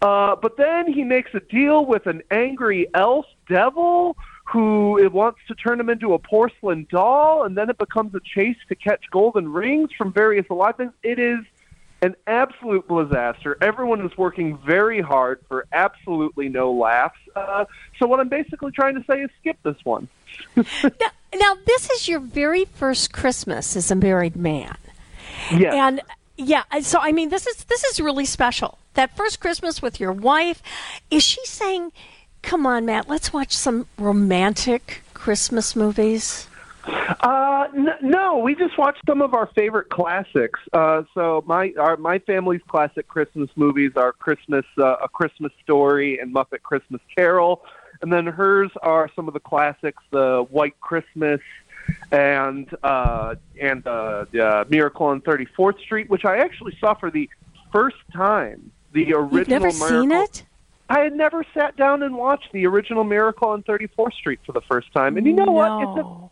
Uh, 0.00 0.34
but 0.36 0.56
then 0.56 0.92
he 0.92 1.04
makes 1.04 1.30
a 1.34 1.40
deal 1.40 1.86
with 1.86 2.06
an 2.06 2.22
angry 2.30 2.88
elf 2.94 3.26
devil 3.48 4.16
who 4.44 5.08
wants 5.12 5.38
to 5.48 5.54
turn 5.54 5.78
him 5.78 5.88
into 5.88 6.14
a 6.14 6.18
porcelain 6.18 6.86
doll, 6.90 7.44
and 7.44 7.56
then 7.56 7.70
it 7.70 7.78
becomes 7.78 8.14
a 8.14 8.20
chase 8.20 8.56
to 8.68 8.74
catch 8.74 9.04
golden 9.10 9.50
rings 9.50 9.90
from 9.96 10.12
various 10.12 10.44
alive 10.50 10.76
things. 10.76 10.92
It 11.02 11.18
is 11.18 11.38
an 12.02 12.16
absolute 12.26 12.86
disaster. 12.88 13.56
Everyone 13.60 14.04
is 14.04 14.16
working 14.18 14.58
very 14.58 15.00
hard 15.00 15.40
for 15.48 15.66
absolutely 15.72 16.48
no 16.48 16.72
laughs. 16.72 17.18
Uh, 17.34 17.64
so 17.98 18.06
what 18.06 18.18
I'm 18.18 18.28
basically 18.28 18.72
trying 18.72 18.96
to 18.96 19.04
say 19.04 19.22
is 19.22 19.30
skip 19.40 19.56
this 19.62 19.76
one. 19.84 20.08
now, 20.56 21.10
now, 21.34 21.56
this 21.64 21.88
is 21.90 22.08
your 22.08 22.18
very 22.20 22.64
first 22.64 23.12
Christmas 23.12 23.76
as 23.76 23.90
a 23.90 23.94
married 23.94 24.36
man. 24.36 24.76
Yeah. 25.50 25.86
And 25.86 26.00
yeah, 26.36 26.64
so 26.80 26.98
I 27.00 27.12
mean, 27.12 27.28
this 27.28 27.46
is 27.46 27.64
this 27.64 27.84
is 27.84 28.00
really 28.00 28.26
special. 28.26 28.78
That 28.94 29.16
first 29.16 29.40
Christmas 29.40 29.80
with 29.80 30.00
your 30.00 30.12
wife, 30.12 30.62
is 31.10 31.22
she 31.22 31.44
saying, 31.46 31.92
"Come 32.42 32.66
on, 32.66 32.84
Matt, 32.84 33.08
let's 33.08 33.32
watch 33.32 33.56
some 33.56 33.86
romantic 33.96 35.02
Christmas 35.14 35.76
movies"? 35.76 36.48
Uh, 36.86 37.66
n- 37.76 37.94
no, 38.02 38.38
we 38.38 38.54
just 38.54 38.76
watched 38.76 39.00
some 39.06 39.22
of 39.22 39.34
our 39.34 39.46
favorite 39.54 39.88
classics. 39.90 40.58
Uh, 40.72 41.02
so 41.14 41.42
my 41.46 41.72
our, 41.78 41.96
my 41.96 42.18
family's 42.20 42.60
classic 42.68 43.06
Christmas 43.08 43.48
movies 43.56 43.92
are 43.96 44.12
Christmas, 44.12 44.64
uh, 44.78 44.96
A 45.02 45.08
Christmas 45.08 45.52
Story, 45.62 46.18
and 46.18 46.34
Muppet 46.34 46.62
Christmas 46.62 47.00
Carol, 47.14 47.64
and 48.00 48.12
then 48.12 48.26
hers 48.26 48.70
are 48.82 49.08
some 49.14 49.28
of 49.28 49.34
the 49.34 49.40
classics, 49.40 50.02
The 50.10 50.44
White 50.50 50.78
Christmas, 50.80 51.40
and 52.10 52.68
uh, 52.82 53.36
and 53.60 53.86
uh, 53.86 54.24
uh, 54.40 54.64
Miracle 54.68 55.06
on 55.06 55.20
34th 55.20 55.80
Street, 55.80 56.10
which 56.10 56.24
I 56.24 56.38
actually 56.38 56.76
saw 56.80 56.94
for 56.94 57.10
the 57.10 57.28
first 57.72 57.96
time. 58.12 58.72
The 58.92 59.14
original. 59.14 59.38
You've 59.38 59.48
never 59.48 59.66
Miracle- 59.66 59.88
seen 59.88 60.12
it? 60.12 60.44
I 60.88 60.98
had 60.98 61.14
never 61.14 61.42
sat 61.54 61.74
down 61.76 62.02
and 62.02 62.14
watched 62.16 62.52
the 62.52 62.66
original 62.66 63.02
Miracle 63.04 63.48
on 63.48 63.62
34th 63.62 64.12
Street 64.12 64.40
for 64.44 64.52
the 64.52 64.60
first 64.62 64.92
time, 64.92 65.16
and 65.16 65.26
you 65.26 65.32
know 65.32 65.50
what? 65.50 65.80
It's 65.82 65.98
a 66.06 66.28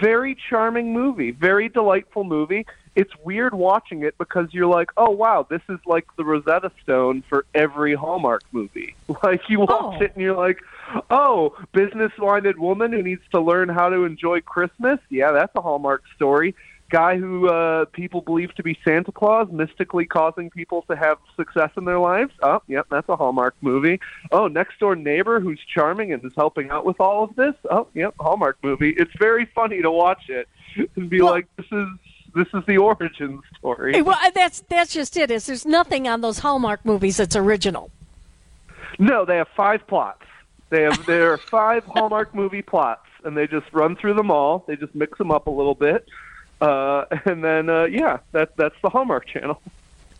very 0.00 0.36
charming 0.48 0.92
movie, 0.92 1.30
very 1.30 1.68
delightful 1.68 2.24
movie. 2.24 2.66
It's 2.94 3.12
weird 3.24 3.54
watching 3.54 4.02
it 4.04 4.16
because 4.18 4.52
you're 4.52 4.68
like, 4.68 4.90
oh 4.96 5.10
wow, 5.10 5.46
this 5.48 5.62
is 5.68 5.78
like 5.84 6.06
the 6.16 6.24
Rosetta 6.24 6.70
Stone 6.82 7.24
for 7.28 7.44
every 7.54 7.94
Hallmark 7.94 8.42
movie. 8.52 8.94
Like 9.22 9.48
you 9.48 9.60
watch 9.60 9.70
oh. 10.00 10.02
it 10.02 10.12
and 10.14 10.22
you're 10.22 10.36
like, 10.36 10.58
oh, 11.10 11.56
business-minded 11.72 12.58
woman 12.58 12.92
who 12.92 13.02
needs 13.02 13.22
to 13.30 13.40
learn 13.40 13.68
how 13.68 13.88
to 13.88 14.04
enjoy 14.04 14.40
Christmas. 14.42 14.98
Yeah, 15.08 15.32
that's 15.32 15.54
a 15.54 15.60
Hallmark 15.60 16.02
story. 16.14 16.54
Guy 16.94 17.16
who 17.18 17.48
uh, 17.48 17.86
people 17.86 18.20
believe 18.20 18.54
to 18.54 18.62
be 18.62 18.78
Santa 18.84 19.10
Claus, 19.10 19.48
mystically 19.50 20.06
causing 20.06 20.48
people 20.48 20.82
to 20.82 20.94
have 20.94 21.18
success 21.34 21.70
in 21.76 21.86
their 21.86 21.98
lives. 21.98 22.30
Oh, 22.40 22.62
yep, 22.68 22.86
that's 22.88 23.08
a 23.08 23.16
Hallmark 23.16 23.56
movie. 23.62 23.98
Oh, 24.30 24.46
next 24.46 24.78
door 24.78 24.94
neighbor 24.94 25.40
who's 25.40 25.58
charming 25.74 26.12
and 26.12 26.24
is 26.24 26.30
helping 26.36 26.70
out 26.70 26.84
with 26.84 27.00
all 27.00 27.24
of 27.24 27.34
this. 27.34 27.56
Oh, 27.68 27.88
yep, 27.94 28.14
Hallmark 28.20 28.58
movie. 28.62 28.90
It's 28.90 29.10
very 29.18 29.44
funny 29.56 29.82
to 29.82 29.90
watch 29.90 30.28
it 30.28 30.48
and 30.94 31.10
be 31.10 31.20
like, 31.20 31.48
this 31.56 31.66
is 31.72 31.88
this 32.32 32.46
is 32.54 32.62
the 32.68 32.78
origin 32.78 33.42
story. 33.58 34.00
Well, 34.00 34.16
that's 34.32 34.60
that's 34.68 34.92
just 34.92 35.16
it. 35.16 35.32
Is 35.32 35.46
there's 35.46 35.66
nothing 35.66 36.06
on 36.06 36.20
those 36.20 36.38
Hallmark 36.38 36.84
movies 36.84 37.16
that's 37.16 37.34
original. 37.34 37.90
No, 39.00 39.24
they 39.24 39.38
have 39.38 39.48
five 39.56 39.84
plots. 39.88 40.22
They 40.70 40.82
have 40.82 41.04
there 41.06 41.32
are 41.32 41.38
five 41.38 41.84
Hallmark 41.86 42.32
movie 42.36 42.62
plots, 42.62 43.08
and 43.24 43.36
they 43.36 43.48
just 43.48 43.66
run 43.72 43.96
through 43.96 44.14
them 44.14 44.30
all. 44.30 44.62
They 44.68 44.76
just 44.76 44.94
mix 44.94 45.18
them 45.18 45.32
up 45.32 45.48
a 45.48 45.50
little 45.50 45.74
bit, 45.74 46.06
uh, 46.64 47.04
and 47.24 47.44
then 47.44 47.68
uh, 47.68 47.84
yeah, 47.84 48.18
that 48.32 48.56
that's 48.56 48.76
the 48.82 48.90
Hallmark 48.90 49.26
Channel. 49.26 49.60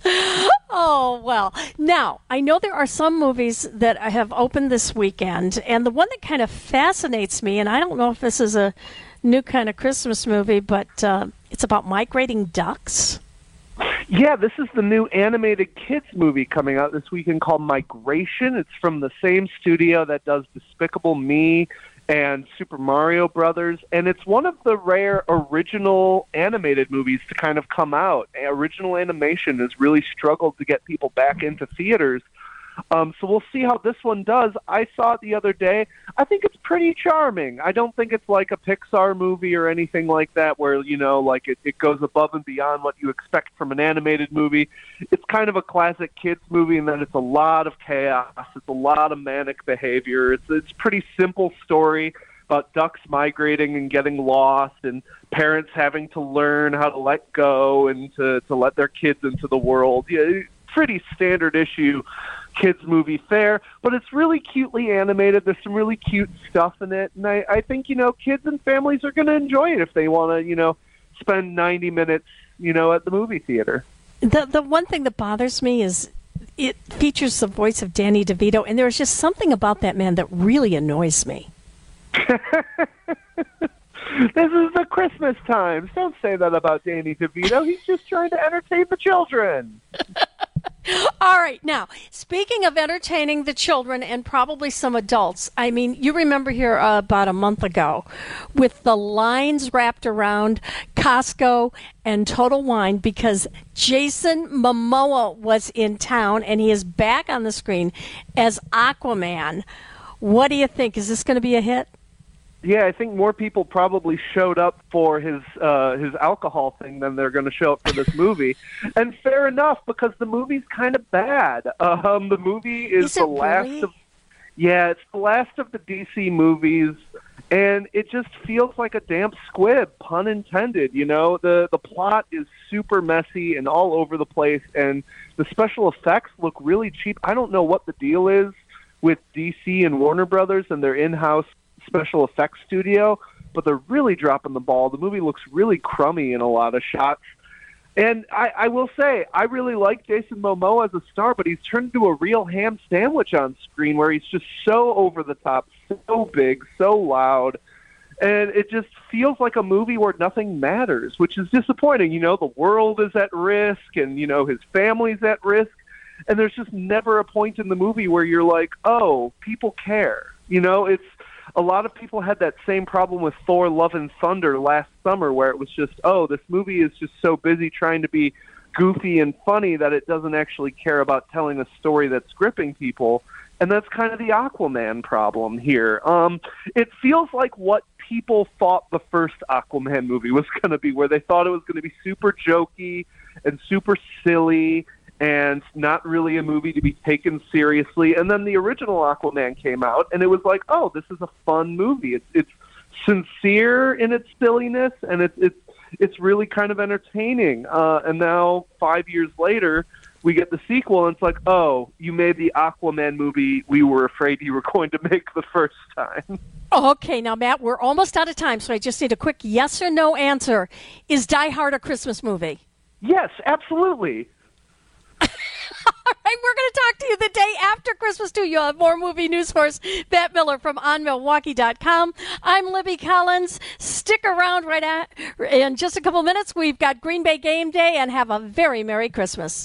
Oh, 0.76 1.20
well. 1.22 1.54
Now, 1.78 2.20
I 2.28 2.40
know 2.40 2.59
there 2.59 2.74
are 2.74 2.87
some 2.87 3.20
movies 3.20 3.68
that 3.72 4.00
I 4.00 4.11
have 4.11 4.33
opened 4.33 4.72
this 4.72 4.92
weekend, 4.92 5.62
and 5.68 5.87
the 5.87 5.90
one 5.90 6.09
that 6.11 6.20
kind 6.20 6.42
of 6.42 6.50
fascinates 6.50 7.44
me, 7.44 7.61
and 7.61 7.68
I 7.68 7.78
don't 7.78 7.96
know 7.96 8.11
if 8.11 8.18
this 8.18 8.40
is 8.40 8.57
a 8.57 8.74
new 9.22 9.40
kind 9.40 9.68
of 9.68 9.76
Christmas 9.76 10.26
movie, 10.26 10.59
but 10.59 11.04
uh, 11.04 11.28
it's 11.52 11.62
about 11.62 11.87
migrating 11.87 12.46
ducks. 12.46 13.20
Yeah, 14.09 14.35
this 14.35 14.50
is 14.59 14.66
the 14.74 14.83
new 14.83 15.07
animated 15.07 15.76
kids 15.76 16.07
movie 16.12 16.44
coming 16.44 16.76
out 16.76 16.90
this 16.90 17.09
weekend 17.12 17.40
called 17.40 17.62
Migration. 17.62 18.57
It's 18.57 18.74
from 18.80 18.98
the 18.98 19.11
same 19.22 19.48
studio 19.61 20.04
that 20.07 20.24
does 20.24 20.44
Despicable 20.54 21.14
Me 21.14 21.68
and 22.09 22.47
Super 22.59 22.77
Mario 22.77 23.29
Brothers, 23.29 23.79
and 23.93 24.07
it's 24.07 24.27
one 24.27 24.47
of 24.47 24.57
the 24.64 24.77
rare 24.77 25.25
original 25.29 26.29
animated 26.35 26.90
movies 26.90 27.21
to 27.29 27.35
kind 27.35 27.57
of 27.57 27.69
come 27.69 27.95
out. 27.95 28.29
Original 28.45 28.97
animation 28.97 29.59
has 29.61 29.71
really 29.79 30.05
struggled 30.12 30.59
to 30.59 30.64
get 30.64 30.85
people 30.85 31.11
back 31.11 31.43
into 31.43 31.67
theaters. 31.67 32.23
Um, 32.91 33.15
so 33.21 33.27
we'll 33.27 33.43
see 33.53 33.63
how 33.63 33.79
this 33.79 33.97
one 34.03 34.23
does. 34.23 34.53
I 34.67 34.87
saw 34.97 35.15
it 35.15 35.21
the 35.21 35.35
other 35.35 35.53
day. 35.53 35.87
I 36.17 36.25
think 36.25 36.45
it's 36.45 36.57
pretty 36.63 36.95
charming. 36.95 37.61
I 37.61 37.73
don't 37.73 37.95
think 37.95 38.13
it's 38.13 38.29
like 38.29 38.51
a 38.51 38.57
Pixar 38.57 39.17
movie 39.17 39.55
or 39.55 39.69
anything 39.69 40.07
like 40.07 40.33
that 40.35 40.59
where, 40.59 40.83
you 40.83 40.97
know, 40.97 41.21
like 41.21 41.49
it, 41.49 41.59
it 41.65 41.79
goes 41.79 41.99
above 42.03 42.35
and 42.35 42.45
beyond 42.45 42.83
what 42.83 42.97
you 42.99 43.11
expect 43.11 43.57
from 43.57 43.73
an 43.73 43.81
animated 43.81 44.33
movie. 44.33 44.69
It's 45.11 45.25
kind 45.29 45.49
of 45.49 45.57
a 45.57 45.63
classic 45.63 46.15
kids 46.15 46.41
movie 46.51 46.79
in 46.79 46.87
that 46.87 47.01
it's 47.01 47.15
a 47.15 47.19
lot 47.19 47.67
of 47.67 47.75
chaos. 47.79 48.33
It's 48.57 48.69
a 48.69 48.73
lot 48.73 49.13
of 49.13 49.19
manic 49.19 49.65
behavior. 49.65 50.33
It's 50.33 50.45
it's 50.51 50.73
pretty 50.73 51.05
simple 51.19 51.53
story 51.65 52.15
about 52.49 52.73
ducks 52.75 53.01
migrating 53.09 53.77
and 53.77 53.91
getting 53.91 54.19
lost 54.19 54.75
and 54.83 55.03
parents 55.31 55.71
having 55.75 56.09
to 56.09 56.21
learn 56.21 56.73
how 56.73 56.91
to 56.91 56.99
let 56.99 57.33
go 57.33 57.89
and 57.89 58.15
to, 58.17 58.41
to 58.43 58.55
let 58.55 58.77
their 58.77 58.89
kids 58.89 59.19
into 59.23 59.49
the 59.49 59.57
world. 59.57 60.07
Yeah, 60.11 60.41
pretty 60.67 61.03
standard 61.15 61.57
issue 61.57 62.03
kids 62.55 62.83
movie 62.83 63.19
fair, 63.29 63.61
but 63.83 63.95
it's 63.95 64.12
really 64.12 64.40
cutely 64.40 64.90
animated. 64.90 65.45
There's 65.45 65.62
some 65.62 65.73
really 65.73 65.97
cute 65.97 66.31
stuff 66.51 66.81
in 66.81 66.93
it, 66.93 67.12
and 67.17 67.27
I, 67.27 67.45
I 67.49 67.61
think 67.61 67.88
you 67.88 67.97
know 67.97 68.12
kids 68.12 68.47
and 68.47 68.61
families 68.62 69.05
are 69.05 69.12
going 69.12 69.27
to 69.27 69.35
enjoy 69.35 69.71
it 69.71 69.81
if 69.81 69.93
they 69.93 70.09
want 70.09 70.33
to 70.33 70.49
you 70.49 70.57
know 70.57 70.77
spend 71.21 71.55
90 71.55 71.90
minutes 71.90 72.27
you 72.59 72.73
know 72.73 72.93
at 72.93 73.05
the 73.05 73.11
movie 73.11 73.38
theater. 73.38 73.85
The 74.21 74.47
the 74.47 74.62
one 74.62 74.87
thing 74.87 75.05
that 75.05 75.17
bothers 75.17 75.62
me 75.62 75.83
is 75.83 76.11
it 76.57 76.77
features 76.77 77.40
the 77.40 77.47
voice 77.47 77.83
of 77.83 77.93
Danny 77.93 78.25
DeVito, 78.25 78.64
and 78.67 78.79
there's 78.79 78.99
just 78.99 79.17
something 79.17 79.53
about 79.53 79.81
that 79.81 79.97
man 79.97 80.14
that 80.17 80.27
really 80.31 80.75
annoys 80.75 81.27
me. 81.27 81.51
This 84.14 84.53
is 84.53 84.73
the 84.75 84.87
Christmas 84.88 85.37
times. 85.45 85.90
Don't 85.95 86.14
say 86.23 86.37
that 86.37 86.55
about 86.55 86.85
Danny 86.85 87.17
DeVito. 87.17 87.67
He's 87.67 87.83
just 87.85 88.09
trying 88.09 88.31
to 88.31 88.40
entertain 88.40 88.85
the 88.88 88.97
children. 88.97 89.81
All 91.20 91.38
right, 91.38 91.62
now 91.64 91.88
speaking 92.11 92.64
of 92.64 92.77
entertaining 92.77 93.44
the 93.44 93.55
children 93.55 94.03
and 94.03 94.24
probably 94.24 94.70
some 94.70 94.94
adults, 94.94 95.50
I 95.57 95.70
mean, 95.70 95.94
you 95.94 96.12
remember 96.12 96.50
here 96.50 96.79
uh, 96.79 96.98
about 96.98 97.29
a 97.29 97.33
month 97.33 97.62
ago 97.62 98.05
with 98.55 98.83
the 98.83 98.96
lines 98.96 99.72
wrapped 99.72 100.05
around 100.07 100.61
Costco 100.96 101.72
and 102.05 102.27
Total 102.27 102.62
Wine 102.62 102.98
because 102.98 103.46
Jason 103.74 104.48
Momoa 104.48 105.37
was 105.37 105.70
in 105.74 105.96
town 105.96 106.42
and 106.42 106.61
he 106.61 106.70
is 106.70 106.85
back 106.85 107.29
on 107.29 107.44
the 107.44 107.53
screen 107.53 107.92
as 108.37 108.61
Aquaman. 108.72 109.62
What 110.20 110.48
do 110.48 110.55
you 110.55 110.66
think? 110.66 110.96
Is 110.96 111.09
this 111.09 111.24
going 111.24 111.37
to 111.37 111.40
be 111.40 111.57
a 111.57 111.61
hit? 111.61 111.88
Yeah, 112.64 112.87
I 112.87 112.92
think 112.92 113.14
more 113.14 113.35
people 113.35 113.64
probably 113.64 114.18
showed 114.33 114.59
up 114.59 114.81
for 114.90 115.20
his 115.20 115.42
uh, 115.61 115.96
his 115.98 116.14
alcohol 116.14 116.77
thing 116.81 116.98
than 116.98 117.14
they're 117.14 117.31
going 117.31 117.44
to 117.44 117.50
show 117.50 117.74
up 117.74 117.87
for 117.87 117.92
this 117.92 118.12
movie, 118.14 118.57
and 118.96 119.14
fair 119.22 119.46
enough 119.46 119.79
because 119.87 120.12
the 120.18 120.27
movie's 120.27 120.62
kind 120.74 120.96
of 120.96 121.11
bad. 121.11 121.66
Um, 121.79 122.31
the 122.31 122.38
movie 122.38 122.87
is, 122.87 123.07
Is 123.07 123.14
the 123.14 123.27
last 123.27 123.66
really? 123.66 123.83
of 123.83 123.90
yeah, 124.57 124.88
it's 124.88 125.00
the 125.12 125.18
last 125.18 125.59
of 125.59 125.72
the 125.72 125.79
DC 125.81 126.33
movies, 126.33 126.94
and 127.50 127.88
it 127.92 128.11
just 128.11 128.29
feels 128.46 128.72
like 128.79 128.94
a 128.94 129.00
damp 129.00 129.35
squib, 129.48 129.90
pun 129.98 130.27
intended. 130.27 130.94
You 130.94 131.05
know, 131.05 131.38
the 131.38 131.68
the 131.70 131.79
plot 131.79 132.27
is 132.33 132.46
super 132.70 133.03
messy 133.03 133.57
and 133.57 133.68
all 133.68 133.92
over 133.92 134.16
the 134.16 134.27
place, 134.27 134.62
and 134.74 135.03
the 135.37 135.44
special 135.50 135.90
effects 135.90 136.31
look 136.38 136.55
really 136.61 136.90
cheap. 136.90 137.18
I 137.24 137.35
don't 137.35 137.53
know 137.53 137.62
what 137.62 137.85
the 137.85 137.94
deal 138.00 138.29
is 138.29 138.55
with 139.03 139.18
DC 139.35 139.85
and 139.85 140.00
Warner 140.00 140.24
Brothers 140.24 140.64
and 140.70 140.83
their 140.83 140.94
in-house 140.94 141.44
special 141.87 142.25
effects 142.25 142.59
studio, 142.66 143.18
but 143.55 143.64
they're 143.64 143.81
really 143.88 144.16
dropping 144.16 144.53
the 144.53 144.61
ball. 144.61 144.90
The 144.90 144.99
movie 144.99 145.20
looks 145.20 145.42
really 145.51 145.79
crummy 145.79 146.33
in 146.33 146.40
a 146.40 146.49
lot 146.49 146.75
of 146.75 146.83
shots. 146.83 147.23
And 147.97 148.25
I, 148.33 148.53
I 148.57 148.68
will 148.68 148.90
say, 148.99 149.25
I 149.33 149.44
really 149.44 149.77
like 149.77 150.05
Jason 150.07 150.38
Momoa 150.42 150.87
as 150.87 150.94
a 150.94 151.03
star, 151.12 151.35
but 151.35 151.47
he's 151.47 151.62
turned 151.70 151.94
into 151.94 152.07
a 152.07 152.14
real 152.14 152.44
ham 152.44 152.81
sandwich 152.90 153.35
on 153.35 153.57
screen 153.62 153.97
where 153.97 154.11
he's 154.11 154.25
just 154.25 154.44
so 154.64 154.94
over 154.94 155.23
the 155.23 155.37
top, 155.37 155.68
so 156.07 156.25
big, 156.25 156.64
so 156.77 156.97
loud. 156.97 157.59
And 158.20 158.51
it 158.51 158.68
just 158.70 158.88
feels 159.11 159.38
like 159.38 159.55
a 159.55 159.62
movie 159.62 159.97
where 159.97 160.14
nothing 160.18 160.59
matters, 160.59 161.18
which 161.18 161.38
is 161.38 161.49
disappointing. 161.51 162.11
You 162.11 162.20
know, 162.20 162.37
the 162.37 162.53
world 162.57 163.01
is 163.01 163.14
at 163.14 163.33
risk 163.33 163.97
and, 163.97 164.18
you 164.18 164.27
know, 164.27 164.44
his 164.44 164.59
family's 164.73 165.23
at 165.23 165.44
risk. 165.44 165.70
And 166.27 166.38
there's 166.38 166.55
just 166.55 166.73
never 166.73 167.18
a 167.18 167.25
point 167.25 167.59
in 167.59 167.68
the 167.68 167.77
movie 167.77 168.09
where 168.09 168.25
you're 168.25 168.44
like, 168.44 168.70
oh, 168.85 169.33
people 169.40 169.73
care. 169.73 170.33
You 170.49 170.61
know, 170.61 170.87
it's 170.87 171.03
a 171.57 171.62
lot 171.62 171.87
of 171.87 171.95
people 171.95 172.21
had 172.21 172.40
that 172.40 172.55
same 172.67 172.85
problem 172.85 173.23
with 173.23 173.35
Thor 173.47 173.69
Love 173.69 173.95
and 173.95 174.11
Thunder 174.21 174.59
last 174.59 174.90
summer 175.03 175.33
where 175.33 175.51
it 175.51 175.59
was 175.59 175.71
just, 175.71 175.93
oh, 176.03 176.27
this 176.27 176.40
movie 176.49 176.81
is 176.81 176.90
just 176.99 177.12
so 177.23 177.37
busy 177.37 177.71
trying 177.71 178.03
to 178.03 178.09
be 178.09 178.35
goofy 178.75 179.21
and 179.21 179.35
funny 179.47 179.77
that 179.77 179.93
it 179.93 180.07
doesn't 180.07 180.35
actually 180.35 180.73
care 180.73 181.01
about 181.01 181.29
telling 181.31 181.61
a 181.61 181.67
story 181.79 182.09
that's 182.09 182.33
gripping 182.33 182.75
people. 182.75 183.23
And 183.61 183.71
that's 183.71 183.87
kind 183.88 184.12
of 184.12 184.19
the 184.19 184.31
Aquaman 184.31 185.05
problem 185.05 185.59
here. 185.59 186.03
Um, 186.05 186.40
it 186.75 186.88
feels 187.01 187.29
like 187.33 187.57
what 187.57 187.85
people 188.09 188.49
thought 188.59 188.90
the 188.90 188.99
first 189.11 189.37
Aquaman 189.49 190.07
movie 190.09 190.33
was 190.33 190.45
going 190.61 190.73
to 190.73 190.79
be, 190.79 190.93
where 190.93 191.09
they 191.09 191.21
thought 191.21 191.47
it 191.47 191.51
was 191.51 191.62
going 191.67 191.77
to 191.77 191.83
be 191.83 191.93
super 192.03 192.33
jokey 192.47 193.07
and 193.45 193.61
super 193.69 193.97
silly 194.27 194.87
and 195.20 195.62
not 195.74 196.07
really 196.07 196.37
a 196.37 196.42
movie 196.42 196.72
to 196.72 196.81
be 196.81 196.92
taken 196.92 197.40
seriously. 197.53 198.14
And 198.14 198.31
then 198.31 198.44
the 198.44 198.57
original 198.57 198.96
Aquaman 199.00 199.57
came 199.57 199.83
out, 199.83 200.09
and 200.12 200.22
it 200.22 200.27
was 200.27 200.40
like, 200.44 200.62
oh, 200.68 200.90
this 200.94 201.05
is 201.11 201.18
a 201.20 201.29
fun 201.46 201.77
movie. 201.77 202.14
It's 202.14 202.27
it's 202.35 202.50
sincere 203.07 203.94
in 203.94 204.12
its 204.12 204.29
silliness, 204.38 204.92
and 205.09 205.22
it's 205.22 205.37
it's 205.38 205.59
it's 206.00 206.18
really 206.18 206.46
kind 206.46 206.72
of 206.72 206.81
entertaining. 206.81 207.66
Uh, 207.66 208.00
and 208.05 208.18
now 208.18 208.66
five 208.81 209.09
years 209.09 209.31
later, 209.38 209.87
we 210.22 210.35
get 210.35 210.50
the 210.50 210.61
sequel, 210.66 211.07
and 211.07 211.14
it's 211.14 211.22
like, 211.22 211.38
oh, 211.46 211.90
you 211.98 212.12
made 212.12 212.37
the 212.37 212.53
Aquaman 212.57 213.16
movie 213.16 213.64
we 213.68 213.83
were 213.83 214.05
afraid 214.05 214.40
you 214.40 214.55
were 214.55 214.62
going 214.72 214.90
to 214.90 214.98
make 215.11 215.33
the 215.35 215.42
first 215.53 215.77
time. 215.94 216.38
Okay, 216.72 217.20
now, 217.20 217.37
Matt, 217.37 217.61
we're 217.61 217.79
almost 217.79 218.16
out 218.16 218.29
of 218.29 218.35
time, 218.35 218.59
so 218.59 218.74
I 218.74 218.79
just 218.79 219.00
need 219.00 219.12
a 219.12 219.16
quick 219.16 219.37
yes 219.42 219.81
or 219.81 219.90
no 219.90 220.16
answer. 220.16 220.68
Is 221.09 221.27
Die 221.27 221.50
Hard 221.50 221.74
a 221.74 221.79
Christmas 221.79 222.22
movie? 222.22 222.61
Yes, 223.00 223.31
absolutely. 223.46 224.29
All 226.07 226.14
right, 226.25 226.37
we're 226.42 226.55
going 226.55 226.70
to 226.73 226.81
talk 226.81 226.99
to 226.99 227.07
you 227.07 227.16
the 227.18 227.31
day 227.33 227.55
after 227.62 227.94
Christmas, 227.94 228.33
too. 228.33 228.47
You'll 228.47 228.64
have 228.64 228.79
more 228.79 228.97
movie 228.97 229.29
news 229.29 229.53
for 229.53 229.66
us. 229.66 229.81
Matt 230.11 230.33
Miller 230.33 230.59
from 230.59 230.77
OnMilwaukee.com. 230.77 232.14
I'm 232.42 232.73
Libby 232.73 232.97
Collins. 232.97 233.61
Stick 233.79 234.25
around 234.25 234.64
right 234.64 234.83
at, 234.83 235.11
in 235.51 235.77
just 235.77 235.97
a 235.97 236.01
couple 236.01 236.23
minutes. 236.23 236.55
We've 236.55 236.79
got 236.79 237.01
Green 237.01 237.23
Bay 237.23 237.38
Game 237.38 237.70
Day 237.70 237.97
and 237.97 238.11
have 238.11 238.31
a 238.31 238.38
very 238.38 238.83
Merry 238.83 239.09
Christmas. 239.09 239.62